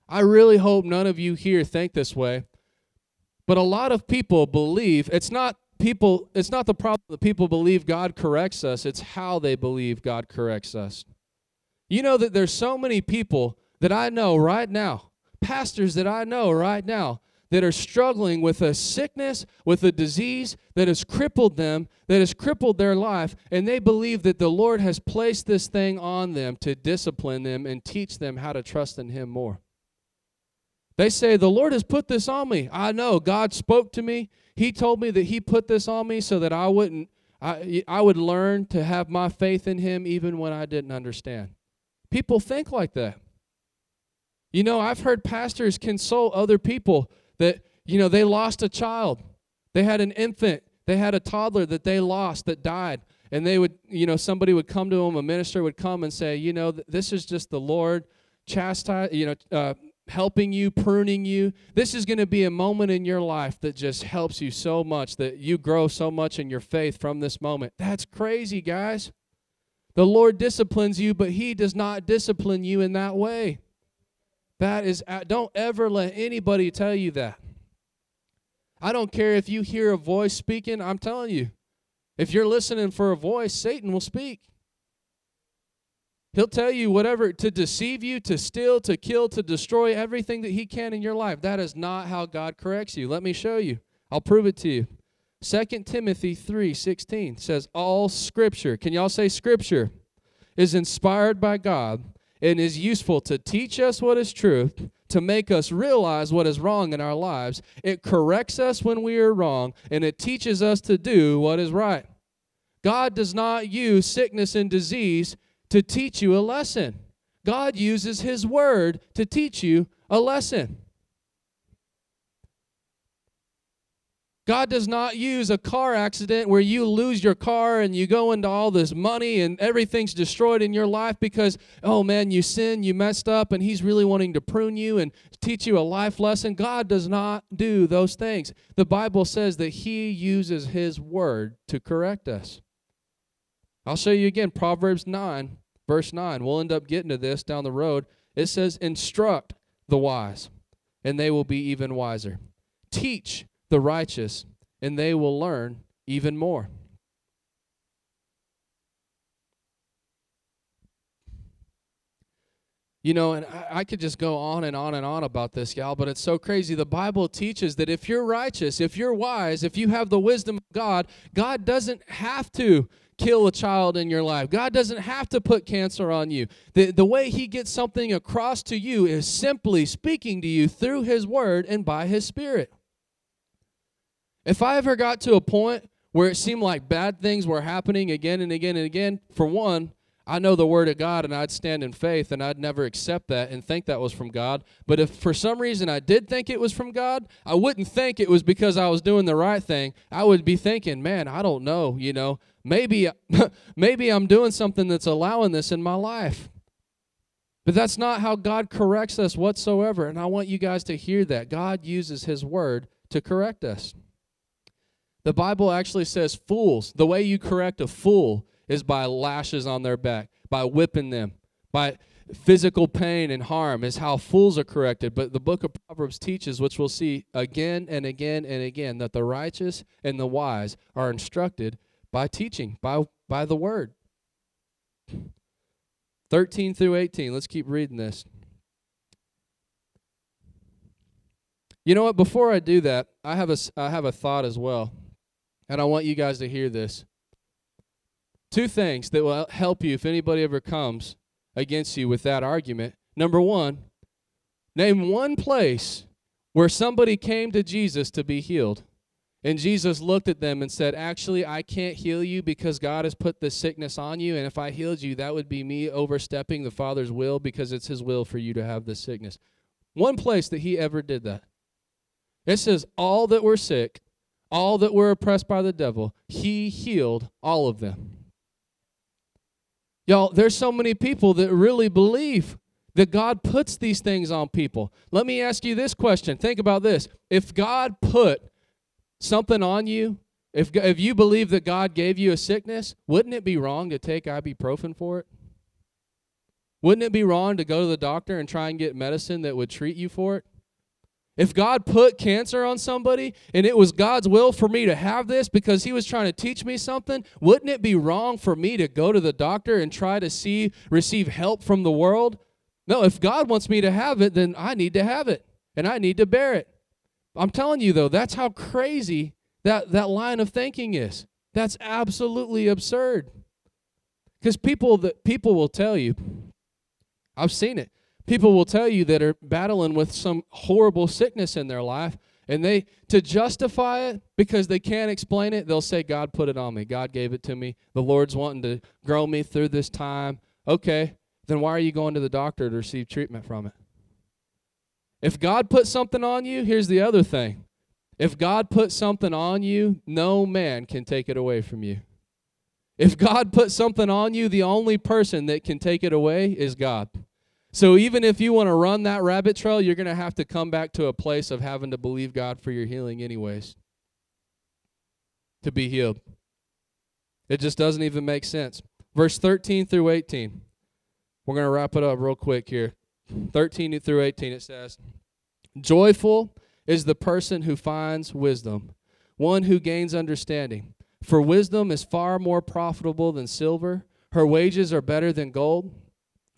[0.08, 2.44] I really hope none of you here think this way,
[3.46, 7.48] but a lot of people believe it's not people it's not the problem that people
[7.48, 11.04] believe God corrects us, it's how they believe God corrects us.
[11.88, 16.24] You know that there's so many people that I know right now, pastors that I
[16.24, 17.20] know right now
[17.50, 22.34] that are struggling with a sickness, with a disease that has crippled them, that has
[22.34, 26.56] crippled their life, and they believe that the Lord has placed this thing on them
[26.60, 29.60] to discipline them and teach them how to trust in Him more.
[30.96, 32.68] They say, The Lord has put this on me.
[32.72, 33.20] I know.
[33.20, 34.30] God spoke to me.
[34.54, 37.08] He told me that He put this on me so that I wouldn't,
[37.40, 41.50] I, I would learn to have my faith in Him even when I didn't understand.
[42.10, 43.18] People think like that.
[44.52, 49.22] You know, I've heard pastors console other people that, you know, they lost a child.
[49.72, 50.62] They had an infant.
[50.86, 53.02] They had a toddler that they lost that died.
[53.32, 56.12] And they would, you know, somebody would come to them, a minister would come and
[56.12, 58.04] say, you know, this is just the Lord
[58.46, 59.74] chastise, you know, uh,
[60.08, 61.52] helping you, pruning you.
[61.74, 64.84] This is going to be a moment in your life that just helps you so
[64.84, 67.72] much that you grow so much in your faith from this moment.
[67.78, 69.10] That's crazy, guys.
[69.94, 73.58] The Lord disciplines you, but He does not discipline you in that way.
[74.58, 77.38] That is, uh, don't ever let anybody tell you that.
[78.80, 81.50] I don't care if you hear a voice speaking, I'm telling you.
[82.16, 84.40] If you're listening for a voice, Satan will speak.
[86.32, 90.50] He'll tell you whatever to deceive you, to steal, to kill, to destroy everything that
[90.50, 91.40] he can in your life.
[91.40, 93.08] That is not how God corrects you.
[93.08, 93.80] Let me show you.
[94.10, 94.86] I'll prove it to you.
[95.42, 99.90] 2 Timothy 3:16 says all scripture, can y'all say scripture
[100.56, 102.02] is inspired by God
[102.40, 106.60] and is useful to teach us what is truth, to make us realize what is
[106.60, 107.62] wrong in our lives.
[107.82, 111.70] It corrects us when we are wrong, and it teaches us to do what is
[111.70, 112.06] right.
[112.82, 115.36] God does not use sickness and disease
[115.70, 116.98] to teach you a lesson.
[117.44, 120.78] God uses His Word to teach you a lesson.
[124.46, 128.30] God does not use a car accident where you lose your car and you go
[128.30, 132.84] into all this money and everything's destroyed in your life because, oh man, you sinned,
[132.84, 136.20] you messed up, and He's really wanting to prune you and teach you a life
[136.20, 136.54] lesson.
[136.54, 138.52] God does not do those things.
[138.76, 142.60] The Bible says that He uses His word to correct us.
[143.84, 145.56] I'll show you again Proverbs 9,
[145.88, 146.44] verse 9.
[146.44, 148.06] We'll end up getting to this down the road.
[148.36, 149.54] It says, Instruct
[149.88, 150.50] the wise,
[151.02, 152.38] and they will be even wiser.
[152.92, 154.46] Teach the righteous,
[154.80, 156.68] and they will learn even more.
[163.06, 165.74] You know, and I, I, could just go on and on and on about this,
[165.74, 166.74] gal, but it's so crazy.
[166.74, 170.56] The Bible teaches that if you're righteous, if you're wise, if you have the wisdom
[170.56, 174.50] of God, God doesn't have to kill a child in your life.
[174.50, 176.48] God doesn't have to put cancer on you.
[176.74, 181.04] The, the way He gets something across to you is simply speaking to you through
[181.04, 182.72] His Word and by His Spirit.
[184.46, 188.12] If I ever got to a point where it seemed like bad things were happening
[188.12, 189.92] again and again and again, for one,
[190.24, 193.26] I know the word of God and I'd stand in faith and I'd never accept
[193.28, 194.62] that and think that was from God.
[194.86, 198.20] But if for some reason I did think it was from God, I wouldn't think
[198.20, 199.94] it was because I was doing the right thing.
[200.12, 203.08] I would be thinking, man, I don't know, you know, maybe
[203.76, 206.48] maybe I'm doing something that's allowing this in my life.
[207.64, 210.06] But that's not how God corrects us whatsoever.
[210.06, 211.50] And I want you guys to hear that.
[211.50, 213.92] God uses his word to correct us.
[215.26, 216.92] The Bible actually says fools.
[216.94, 221.32] The way you correct a fool is by lashes on their back, by whipping them,
[221.72, 221.98] by
[222.32, 225.16] physical pain and harm is how fools are corrected.
[225.16, 229.12] But the book of Proverbs teaches, which we'll see again and again and again, that
[229.12, 231.76] the righteous and the wise are instructed
[232.12, 233.94] by teaching, by, by the word.
[236.30, 237.34] 13 through 18.
[237.34, 238.24] Let's keep reading this.
[241.84, 242.14] You know what?
[242.14, 244.92] Before I do that, I have a, I have a thought as well.
[245.68, 247.04] And I want you guys to hear this.
[248.50, 251.16] Two things that will help you if anybody ever comes
[251.54, 252.94] against you with that argument.
[253.16, 253.78] Number one,
[254.74, 256.06] name one place
[256.52, 258.84] where somebody came to Jesus to be healed.
[259.44, 263.14] And Jesus looked at them and said, Actually, I can't heal you because God has
[263.14, 264.36] put this sickness on you.
[264.36, 267.86] And if I healed you, that would be me overstepping the Father's will because it's
[267.86, 269.38] His will for you to have this sickness.
[269.94, 271.44] One place that He ever did that.
[272.44, 274.00] It says, All that were sick
[274.56, 278.24] all that were oppressed by the devil, he healed all of them.
[280.06, 282.56] Y'all, there's so many people that really believe
[282.94, 284.94] that God puts these things on people.
[285.10, 286.38] Let me ask you this question.
[286.38, 287.06] Think about this.
[287.28, 288.50] If God put
[289.20, 290.18] something on you,
[290.54, 293.98] if, if you believe that God gave you a sickness, wouldn't it be wrong to
[293.98, 295.26] take ibuprofen for it?
[296.80, 299.56] Wouldn't it be wrong to go to the doctor and try and get medicine that
[299.56, 300.44] would treat you for it?
[301.36, 305.26] If God put cancer on somebody and it was God's will for me to have
[305.28, 308.78] this because he was trying to teach me something, wouldn't it be wrong for me
[308.78, 312.38] to go to the doctor and try to see receive help from the world?
[312.86, 315.86] No, if God wants me to have it, then I need to have it and
[315.86, 316.68] I need to bear it.
[317.34, 321.26] I'm telling you though, that's how crazy that that line of thinking is.
[321.52, 323.30] That's absolutely absurd.
[324.42, 326.14] Cuz people that people will tell you
[327.36, 327.90] I've seen it
[328.26, 332.18] people will tell you that are battling with some horrible sickness in their life
[332.48, 336.56] and they to justify it because they can't explain it they'll say god put it
[336.56, 336.84] on me.
[336.84, 337.76] God gave it to me.
[337.94, 340.40] The lord's wanting to grow me through this time.
[340.66, 341.14] Okay
[341.46, 343.72] then why are you going to the doctor to receive treatment from it?
[345.22, 347.64] If god put something on you here's the other thing.
[348.18, 352.00] If god put something on you no man can take it away from you.
[352.98, 356.74] If god put something on you the only person that can take it away is
[356.74, 357.08] god
[357.76, 360.46] so even if you want to run that rabbit trail, you're going to have to
[360.46, 363.76] come back to a place of having to believe God for your healing, anyways,
[365.62, 366.18] to be healed.
[367.50, 368.80] It just doesn't even make sense.
[369.14, 370.62] Verse 13 through 18.
[371.44, 372.94] We're going to wrap it up real quick here.
[373.52, 374.96] 13 through 18, it says,
[375.78, 376.56] Joyful
[376.86, 378.92] is the person who finds wisdom,
[379.36, 380.94] one who gains understanding.
[381.22, 385.92] For wisdom is far more profitable than silver, her wages are better than gold.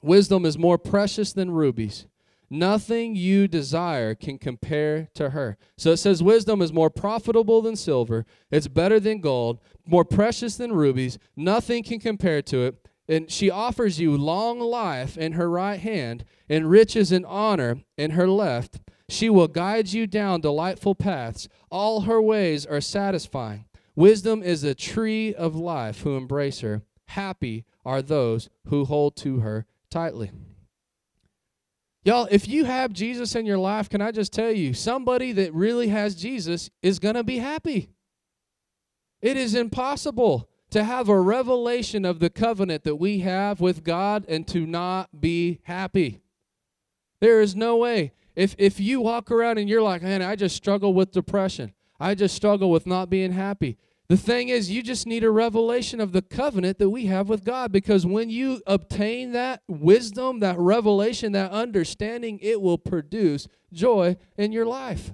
[0.03, 2.07] Wisdom is more precious than rubies.
[2.51, 5.59] Nothing you desire can compare to her.
[5.77, 8.25] So it says, Wisdom is more profitable than silver.
[8.51, 11.19] It's better than gold, more precious than rubies.
[11.37, 12.89] Nothing can compare to it.
[13.07, 18.13] And she offers you long life in her right hand, and riches and honor in
[18.13, 18.81] her left.
[19.09, 21.49] She will guide you down delightful paths.
[21.71, 23.65] All her ways are satisfying.
[23.97, 26.83] Wisdom is a tree of life who embrace her.
[27.07, 30.31] Happy are those who hold to her tightly.
[32.05, 35.53] Y'all, if you have Jesus in your life, can I just tell you, somebody that
[35.53, 37.91] really has Jesus is going to be happy.
[39.21, 44.25] It is impossible to have a revelation of the covenant that we have with God
[44.29, 46.21] and to not be happy.
[47.21, 48.13] There is no way.
[48.37, 51.73] If if you walk around and you're like, man, I just struggle with depression.
[51.99, 53.77] I just struggle with not being happy.
[54.09, 57.45] The thing is, you just need a revelation of the covenant that we have with
[57.45, 64.17] God because when you obtain that wisdom, that revelation, that understanding, it will produce joy
[64.39, 65.13] in your life.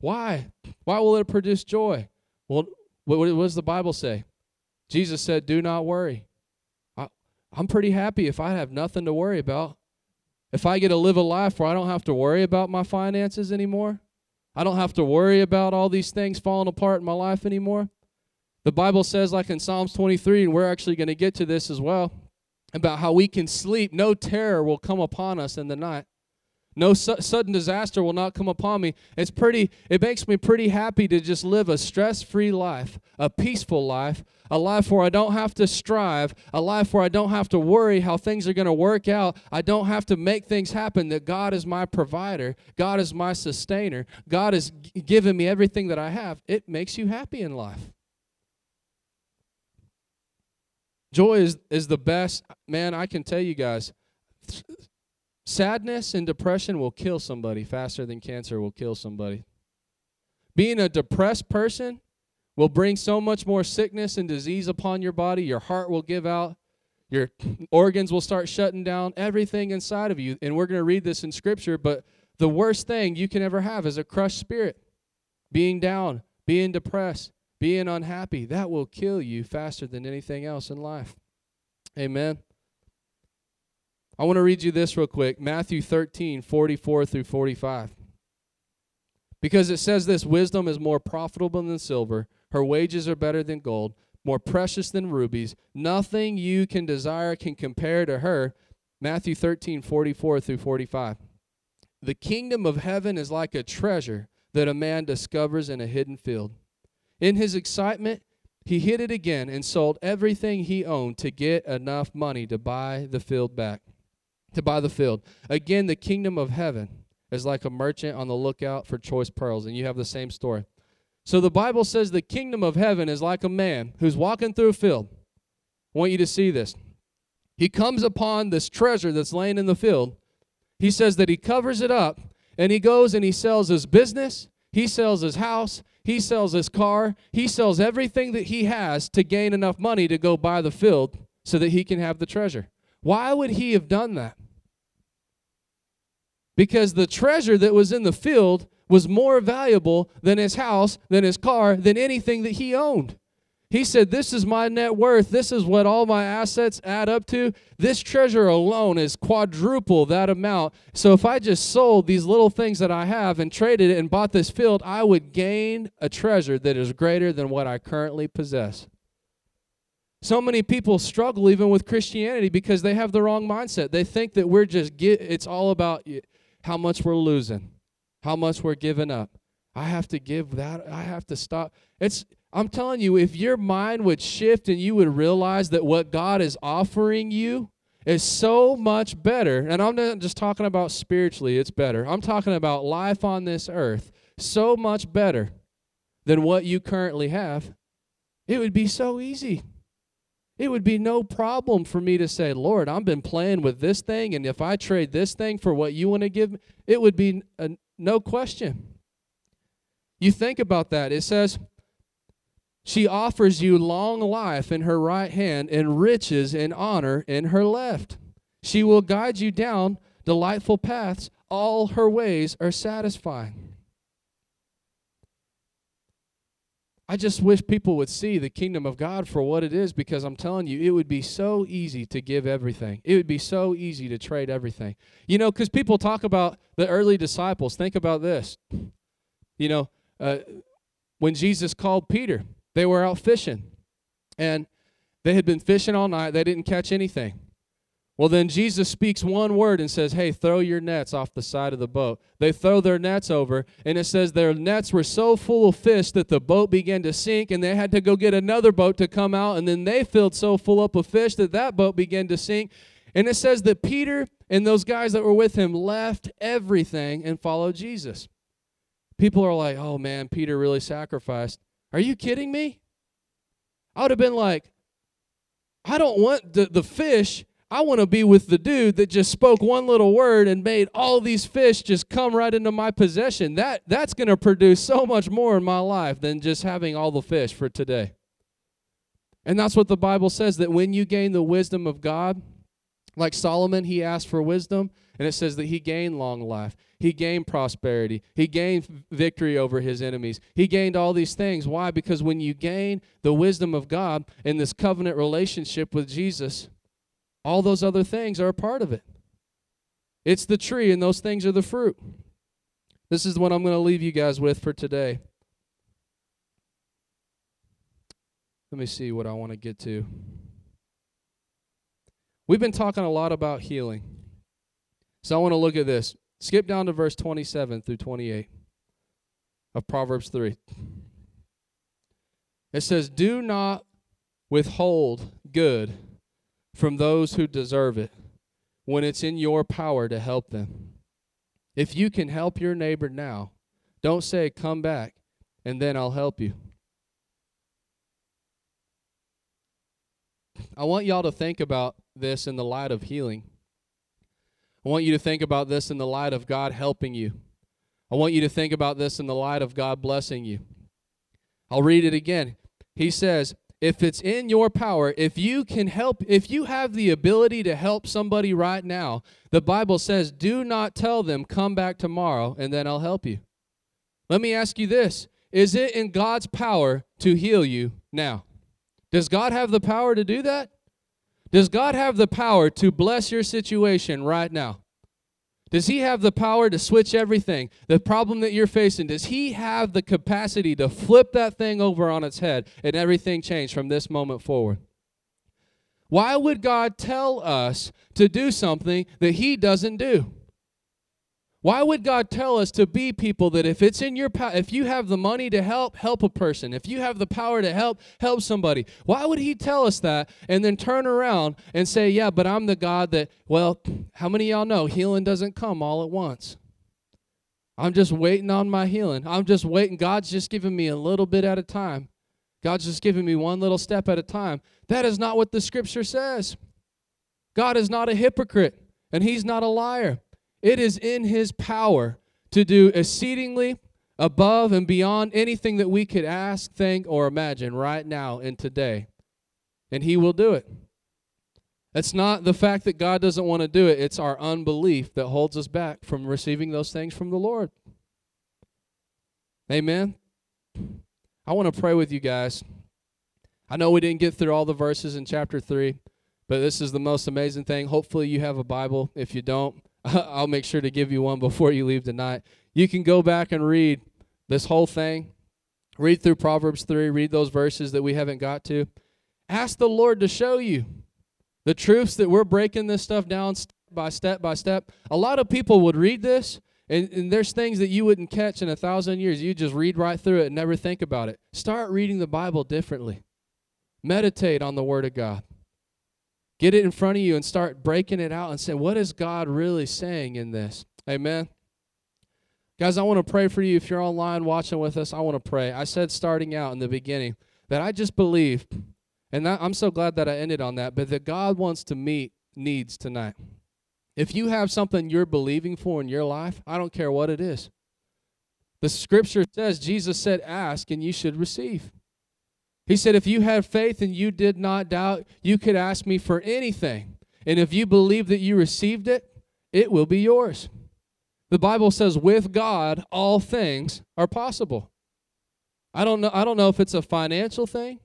[0.00, 0.46] Why?
[0.84, 2.08] Why will it produce joy?
[2.48, 2.64] Well,
[3.04, 4.24] what, what does the Bible say?
[4.88, 6.24] Jesus said, Do not worry.
[6.96, 7.08] I,
[7.52, 9.76] I'm pretty happy if I have nothing to worry about.
[10.52, 12.82] If I get to live a life where I don't have to worry about my
[12.82, 14.00] finances anymore,
[14.56, 17.88] I don't have to worry about all these things falling apart in my life anymore.
[18.64, 21.70] The Bible says, like in Psalms 23, and we're actually going to get to this
[21.70, 22.12] as well,
[22.72, 23.92] about how we can sleep.
[23.92, 26.06] No terror will come upon us in the night.
[26.76, 28.94] No su- sudden disaster will not come upon me.
[29.16, 33.86] It's pretty it makes me pretty happy to just live a stress-free life, a peaceful
[33.86, 37.48] life, a life where I don't have to strive, a life where I don't have
[37.50, 39.36] to worry how things are going to work out.
[39.52, 43.32] I don't have to make things happen that God is my provider, God is my
[43.32, 44.06] sustainer.
[44.28, 46.42] God has g- given me everything that I have.
[46.46, 47.90] It makes you happy in life.
[51.12, 53.92] Joy is is the best man I can tell you guys
[55.46, 59.44] Sadness and depression will kill somebody faster than cancer will kill somebody.
[60.56, 62.00] Being a depressed person
[62.56, 65.42] will bring so much more sickness and disease upon your body.
[65.42, 66.56] Your heart will give out.
[67.10, 67.30] Your
[67.70, 69.12] organs will start shutting down.
[69.16, 70.38] Everything inside of you.
[70.40, 72.04] And we're going to read this in Scripture, but
[72.38, 74.78] the worst thing you can ever have is a crushed spirit.
[75.52, 78.44] Being down, being depressed, being unhappy.
[78.46, 81.14] That will kill you faster than anything else in life.
[81.98, 82.38] Amen.
[84.18, 87.94] I want to read you this real quick Matthew 13, 44 through 45.
[89.42, 93.60] Because it says this wisdom is more profitable than silver, her wages are better than
[93.60, 95.54] gold, more precious than rubies.
[95.74, 98.54] Nothing you can desire can compare to her.
[99.00, 101.18] Matthew 13, 44 through 45.
[102.00, 106.16] The kingdom of heaven is like a treasure that a man discovers in a hidden
[106.16, 106.52] field.
[107.20, 108.22] In his excitement,
[108.64, 113.08] he hid it again and sold everything he owned to get enough money to buy
[113.10, 113.82] the field back
[114.54, 115.22] to buy the field.
[115.48, 116.88] Again, the kingdom of heaven
[117.30, 120.30] is like a merchant on the lookout for choice pearls, and you have the same
[120.30, 120.64] story.
[121.24, 124.68] So the Bible says the kingdom of heaven is like a man who's walking through
[124.68, 125.08] a field.
[125.94, 126.74] I want you to see this.
[127.56, 130.16] He comes upon this treasure that's laying in the field.
[130.78, 132.20] He says that he covers it up
[132.58, 136.68] and he goes and he sells his business, he sells his house, he sells his
[136.68, 140.70] car, he sells everything that he has to gain enough money to go buy the
[140.70, 142.68] field so that he can have the treasure.
[143.00, 144.36] Why would he have done that?
[146.56, 151.24] Because the treasure that was in the field was more valuable than his house, than
[151.24, 153.16] his car, than anything that he owned.
[153.70, 155.30] He said, This is my net worth.
[155.30, 157.52] This is what all my assets add up to.
[157.76, 160.74] This treasure alone is quadruple that amount.
[160.92, 164.08] So if I just sold these little things that I have and traded it and
[164.08, 168.28] bought this field, I would gain a treasure that is greater than what I currently
[168.28, 168.86] possess.
[170.22, 173.90] So many people struggle even with Christianity because they have the wrong mindset.
[173.90, 176.06] They think that we're just get, it's all about
[176.64, 177.70] how much we're losing,
[178.22, 179.38] how much we're giving up.
[179.74, 180.88] I have to give that.
[180.88, 181.72] I have to stop.
[182.00, 186.10] It's I'm telling you, if your mind would shift and you would realize that what
[186.10, 187.70] God is offering you
[188.06, 192.06] is so much better, and I'm not just talking about spiritually, it's better.
[192.06, 195.50] I'm talking about life on this earth, so much better
[196.24, 197.74] than what you currently have.
[198.46, 199.62] It would be so easy.
[200.56, 204.02] It would be no problem for me to say, Lord, I've been playing with this
[204.02, 207.00] thing, and if I trade this thing for what you want to give me, it
[207.00, 208.94] would be a, no question.
[210.20, 211.10] You think about that.
[211.10, 211.58] It says,
[212.84, 217.64] She offers you long life in her right hand and riches and honor in her
[217.64, 218.16] left.
[218.62, 221.30] She will guide you down delightful paths.
[221.50, 223.63] All her ways are satisfying.
[227.06, 230.24] I just wish people would see the kingdom of God for what it is because
[230.24, 233.02] I'm telling you, it would be so easy to give everything.
[233.04, 234.96] It would be so easy to trade everything.
[235.26, 237.76] You know, because people talk about the early disciples.
[237.76, 238.56] Think about this.
[239.58, 240.38] You know, uh,
[241.18, 242.44] when Jesus called Peter,
[242.74, 243.64] they were out fishing
[244.38, 244.66] and
[245.24, 246.32] they had been fishing all night.
[246.32, 247.38] They didn't catch anything.
[248.16, 251.72] Well, then Jesus speaks one word and says, Hey, throw your nets off the side
[251.72, 252.20] of the boat.
[252.38, 256.12] They throw their nets over, and it says their nets were so full of fish
[256.12, 259.08] that the boat began to sink, and they had to go get another boat to
[259.08, 262.28] come out, and then they filled so full up of fish that that boat began
[262.28, 262.70] to sink.
[263.16, 267.40] And it says that Peter and those guys that were with him left everything and
[267.40, 268.28] followed Jesus.
[269.18, 271.60] People are like, oh man, Peter really sacrificed.
[271.92, 272.80] Are you kidding me?
[273.94, 274.72] I would have been like,
[275.84, 277.44] I don't want the, the fish.
[277.74, 280.88] I want to be with the dude that just spoke one little word and made
[280.94, 283.56] all these fish just come right into my possession.
[283.56, 287.10] That that's going to produce so much more in my life than just having all
[287.10, 288.12] the fish for today.
[289.44, 292.40] And that's what the Bible says that when you gain the wisdom of God,
[293.16, 296.76] like Solomon, he asked for wisdom, and it says that he gained long life.
[297.00, 298.22] He gained prosperity.
[298.36, 300.38] He gained victory over his enemies.
[300.54, 301.66] He gained all these things.
[301.66, 301.90] Why?
[301.90, 306.68] Because when you gain the wisdom of God in this covenant relationship with Jesus,
[307.44, 309.02] all those other things are a part of it.
[310.24, 311.96] It's the tree, and those things are the fruit.
[313.10, 315.20] This is what I'm going to leave you guys with for today.
[318.72, 320.06] Let me see what I want to get to.
[322.48, 324.02] We've been talking a lot about healing.
[325.22, 326.16] So I want to look at this.
[326.40, 328.48] Skip down to verse 27 through 28
[329.74, 330.56] of Proverbs 3.
[332.72, 333.84] It says, Do not
[334.50, 335.96] withhold good
[336.74, 338.10] from those who deserve it
[338.84, 340.94] when it's in your power to help them.
[341.74, 343.52] If you can help your neighbor now,
[344.02, 345.14] don't say, Come back,
[345.64, 346.54] and then I'll help you.
[350.76, 353.44] I want y'all to think about this in the light of healing.
[354.84, 357.32] I want you to think about this in the light of God helping you.
[358.10, 360.60] I want you to think about this in the light of God blessing you.
[361.70, 362.56] I'll read it again.
[362.94, 363.54] He says,
[363.84, 367.76] if it's in your power, if you can help, if you have the ability to
[367.76, 372.72] help somebody right now, the Bible says, do not tell them, come back tomorrow, and
[372.72, 373.40] then I'll help you.
[374.30, 378.44] Let me ask you this Is it in God's power to heal you now?
[379.12, 380.70] Does God have the power to do that?
[381.52, 384.80] Does God have the power to bless your situation right now?
[385.74, 387.68] Does He have the power to switch everything?
[387.88, 392.08] The problem that you're facing, does He have the capacity to flip that thing over
[392.08, 394.78] on its head and everything change from this moment forward?
[396.06, 400.32] Why would God tell us to do something that He doesn't do?
[401.64, 404.70] Why would God tell us to be people that if it's in your power, if
[404.70, 406.74] you have the money to help, help a person.
[406.74, 408.84] If you have the power to help, help somebody.
[409.06, 412.66] Why would he tell us that and then turn around and say, "Yeah, but I'm
[412.66, 413.80] the God that, well,
[414.16, 416.58] how many y'all know healing doesn't come all at once?"
[417.78, 419.26] I'm just waiting on my healing.
[419.26, 419.96] I'm just waiting.
[419.96, 422.10] God's just giving me a little bit at a time.
[422.62, 424.60] God's just giving me one little step at a time.
[424.88, 426.58] That is not what the scripture says.
[427.56, 430.20] God is not a hypocrite and he's not a liar.
[430.64, 432.18] It is in his power
[432.50, 433.78] to do exceedingly
[434.18, 439.08] above and beyond anything that we could ask, think, or imagine right now and today.
[439.92, 440.66] And he will do it.
[441.94, 445.26] It's not the fact that God doesn't want to do it, it's our unbelief that
[445.26, 447.70] holds us back from receiving those things from the Lord.
[449.70, 450.14] Amen.
[451.46, 452.64] I want to pray with you guys.
[453.68, 455.98] I know we didn't get through all the verses in chapter 3,
[456.48, 457.88] but this is the most amazing thing.
[457.88, 459.10] Hopefully, you have a Bible.
[459.14, 459.76] If you don't,
[460.14, 462.42] I'll make sure to give you one before you leave tonight.
[462.74, 464.00] You can go back and read
[464.48, 465.32] this whole thing.
[465.96, 468.86] Read through Proverbs 3, read those verses that we haven't got to.
[469.48, 470.86] Ask the Lord to show you
[471.64, 474.90] the truths that we're breaking this stuff down step by step by step.
[475.10, 478.60] A lot of people would read this, and, and there's things that you wouldn't catch
[478.60, 479.40] in a thousand years.
[479.40, 481.38] You just read right through it and never think about it.
[481.52, 483.22] Start reading the Bible differently.
[484.02, 485.44] Meditate on the Word of God.
[486.64, 489.12] Get it in front of you and start breaking it out and say, what is
[489.12, 490.86] God really saying in this?
[491.06, 491.50] Amen.
[492.80, 493.76] Guys, I want to pray for you.
[493.76, 495.72] If you're online watching with us, I want to pray.
[495.72, 497.36] I said starting out in the beginning
[497.68, 498.66] that I just believe,
[499.30, 501.94] and that, I'm so glad that I ended on that, but that God wants to
[501.94, 503.34] meet needs tonight.
[504.16, 507.42] If you have something you're believing for in your life, I don't care what it
[507.42, 507.68] is.
[508.80, 511.92] The scripture says, Jesus said, ask and you should receive.
[512.86, 516.18] He said, If you had faith and you did not doubt, you could ask me
[516.18, 517.16] for anything.
[517.46, 519.28] And if you believe that you received it,
[519.72, 520.68] it will be yours.
[521.50, 524.90] The Bible says, with God, all things are possible.
[525.92, 528.00] I don't know, I don't know if it's a financial thing.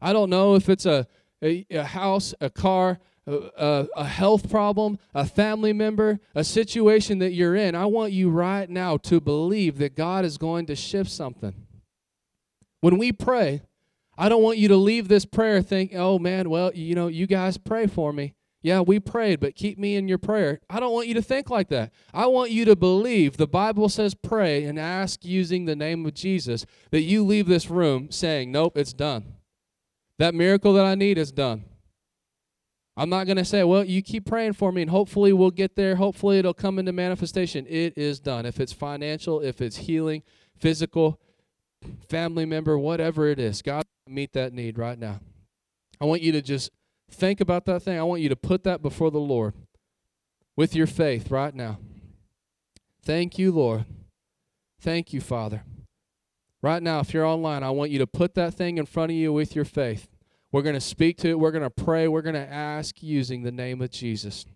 [0.00, 1.06] I don't know if it's a,
[1.42, 7.32] a, a house, a car, a, a, health problem, a family member, a situation that
[7.32, 7.74] you're in.
[7.74, 11.54] I want you right now to believe that God is going to shift something.
[12.80, 13.62] When we pray,
[14.16, 17.26] I don't want you to leave this prayer thinking, oh man, well, you know, you
[17.26, 18.34] guys pray for me.
[18.62, 20.60] Yeah, we prayed, but keep me in your prayer.
[20.70, 21.92] I don't want you to think like that.
[22.14, 26.14] I want you to believe the Bible says pray and ask using the name of
[26.14, 29.34] Jesus that you leave this room saying, nope, it's done.
[30.18, 31.64] That miracle that I need is done.
[32.96, 35.76] I'm not going to say, well, you keep praying for me and hopefully we'll get
[35.76, 35.96] there.
[35.96, 37.66] Hopefully it'll come into manifestation.
[37.68, 38.46] It is done.
[38.46, 40.22] If it's financial, if it's healing,
[40.56, 41.20] physical,
[42.08, 45.20] family member, whatever it is, God meet that need right now.
[46.00, 46.70] I want you to just
[47.10, 47.98] think about that thing.
[47.98, 49.54] I want you to put that before the Lord
[50.56, 51.78] with your faith right now.
[53.02, 53.84] Thank you, Lord.
[54.80, 55.62] Thank you, Father.
[56.62, 59.16] Right now, if you're online, I want you to put that thing in front of
[59.16, 60.08] you with your faith.
[60.50, 61.38] We're going to speak to it.
[61.38, 62.08] We're going to pray.
[62.08, 64.46] We're going to ask using the name of Jesus.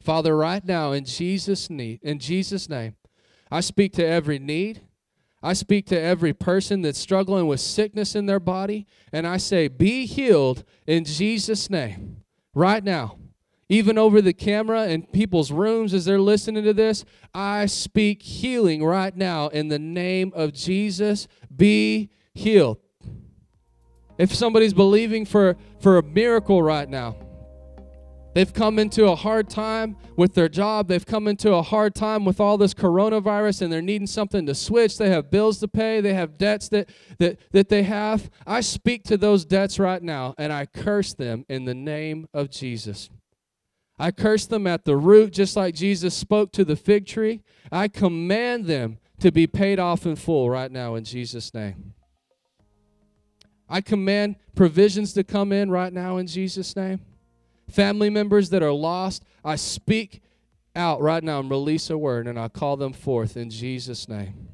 [0.00, 2.96] Father, right now, in Jesus' need, in Jesus' name,
[3.50, 4.82] I speak to every need.
[5.46, 9.68] I speak to every person that's struggling with sickness in their body, and I say,
[9.68, 12.16] Be healed in Jesus' name
[12.52, 13.18] right now.
[13.68, 18.82] Even over the camera and people's rooms as they're listening to this, I speak healing
[18.82, 21.28] right now in the name of Jesus.
[21.54, 22.78] Be healed.
[24.18, 27.14] If somebody's believing for, for a miracle right now,
[28.36, 30.88] They've come into a hard time with their job.
[30.88, 34.54] They've come into a hard time with all this coronavirus and they're needing something to
[34.54, 34.98] switch.
[34.98, 36.02] They have bills to pay.
[36.02, 38.30] They have debts that, that, that they have.
[38.46, 42.50] I speak to those debts right now and I curse them in the name of
[42.50, 43.08] Jesus.
[43.98, 47.40] I curse them at the root, just like Jesus spoke to the fig tree.
[47.72, 51.94] I command them to be paid off in full right now in Jesus' name.
[53.66, 57.00] I command provisions to come in right now in Jesus' name
[57.68, 60.22] family members that are lost, I speak
[60.74, 64.48] out right now and release a word and I call them forth in Jesus' name.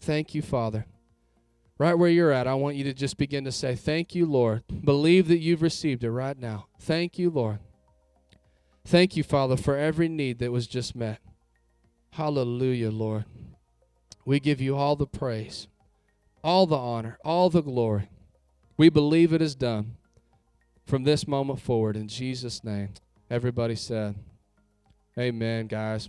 [0.00, 0.86] Thank you, Father.
[1.78, 4.62] Right where you're at, I want you to just begin to say, Thank you, Lord.
[4.84, 6.66] Believe that you've received it right now.
[6.78, 7.58] Thank you, Lord.
[8.84, 11.20] Thank you, Father, for every need that was just met.
[12.12, 13.24] Hallelujah, Lord.
[14.24, 15.68] We give you all the praise,
[16.44, 18.10] all the honor, all the glory.
[18.76, 19.96] We believe it is done
[20.90, 22.88] from this moment forward in Jesus' name.
[23.30, 24.16] Everybody said,
[25.16, 26.08] Amen, guys.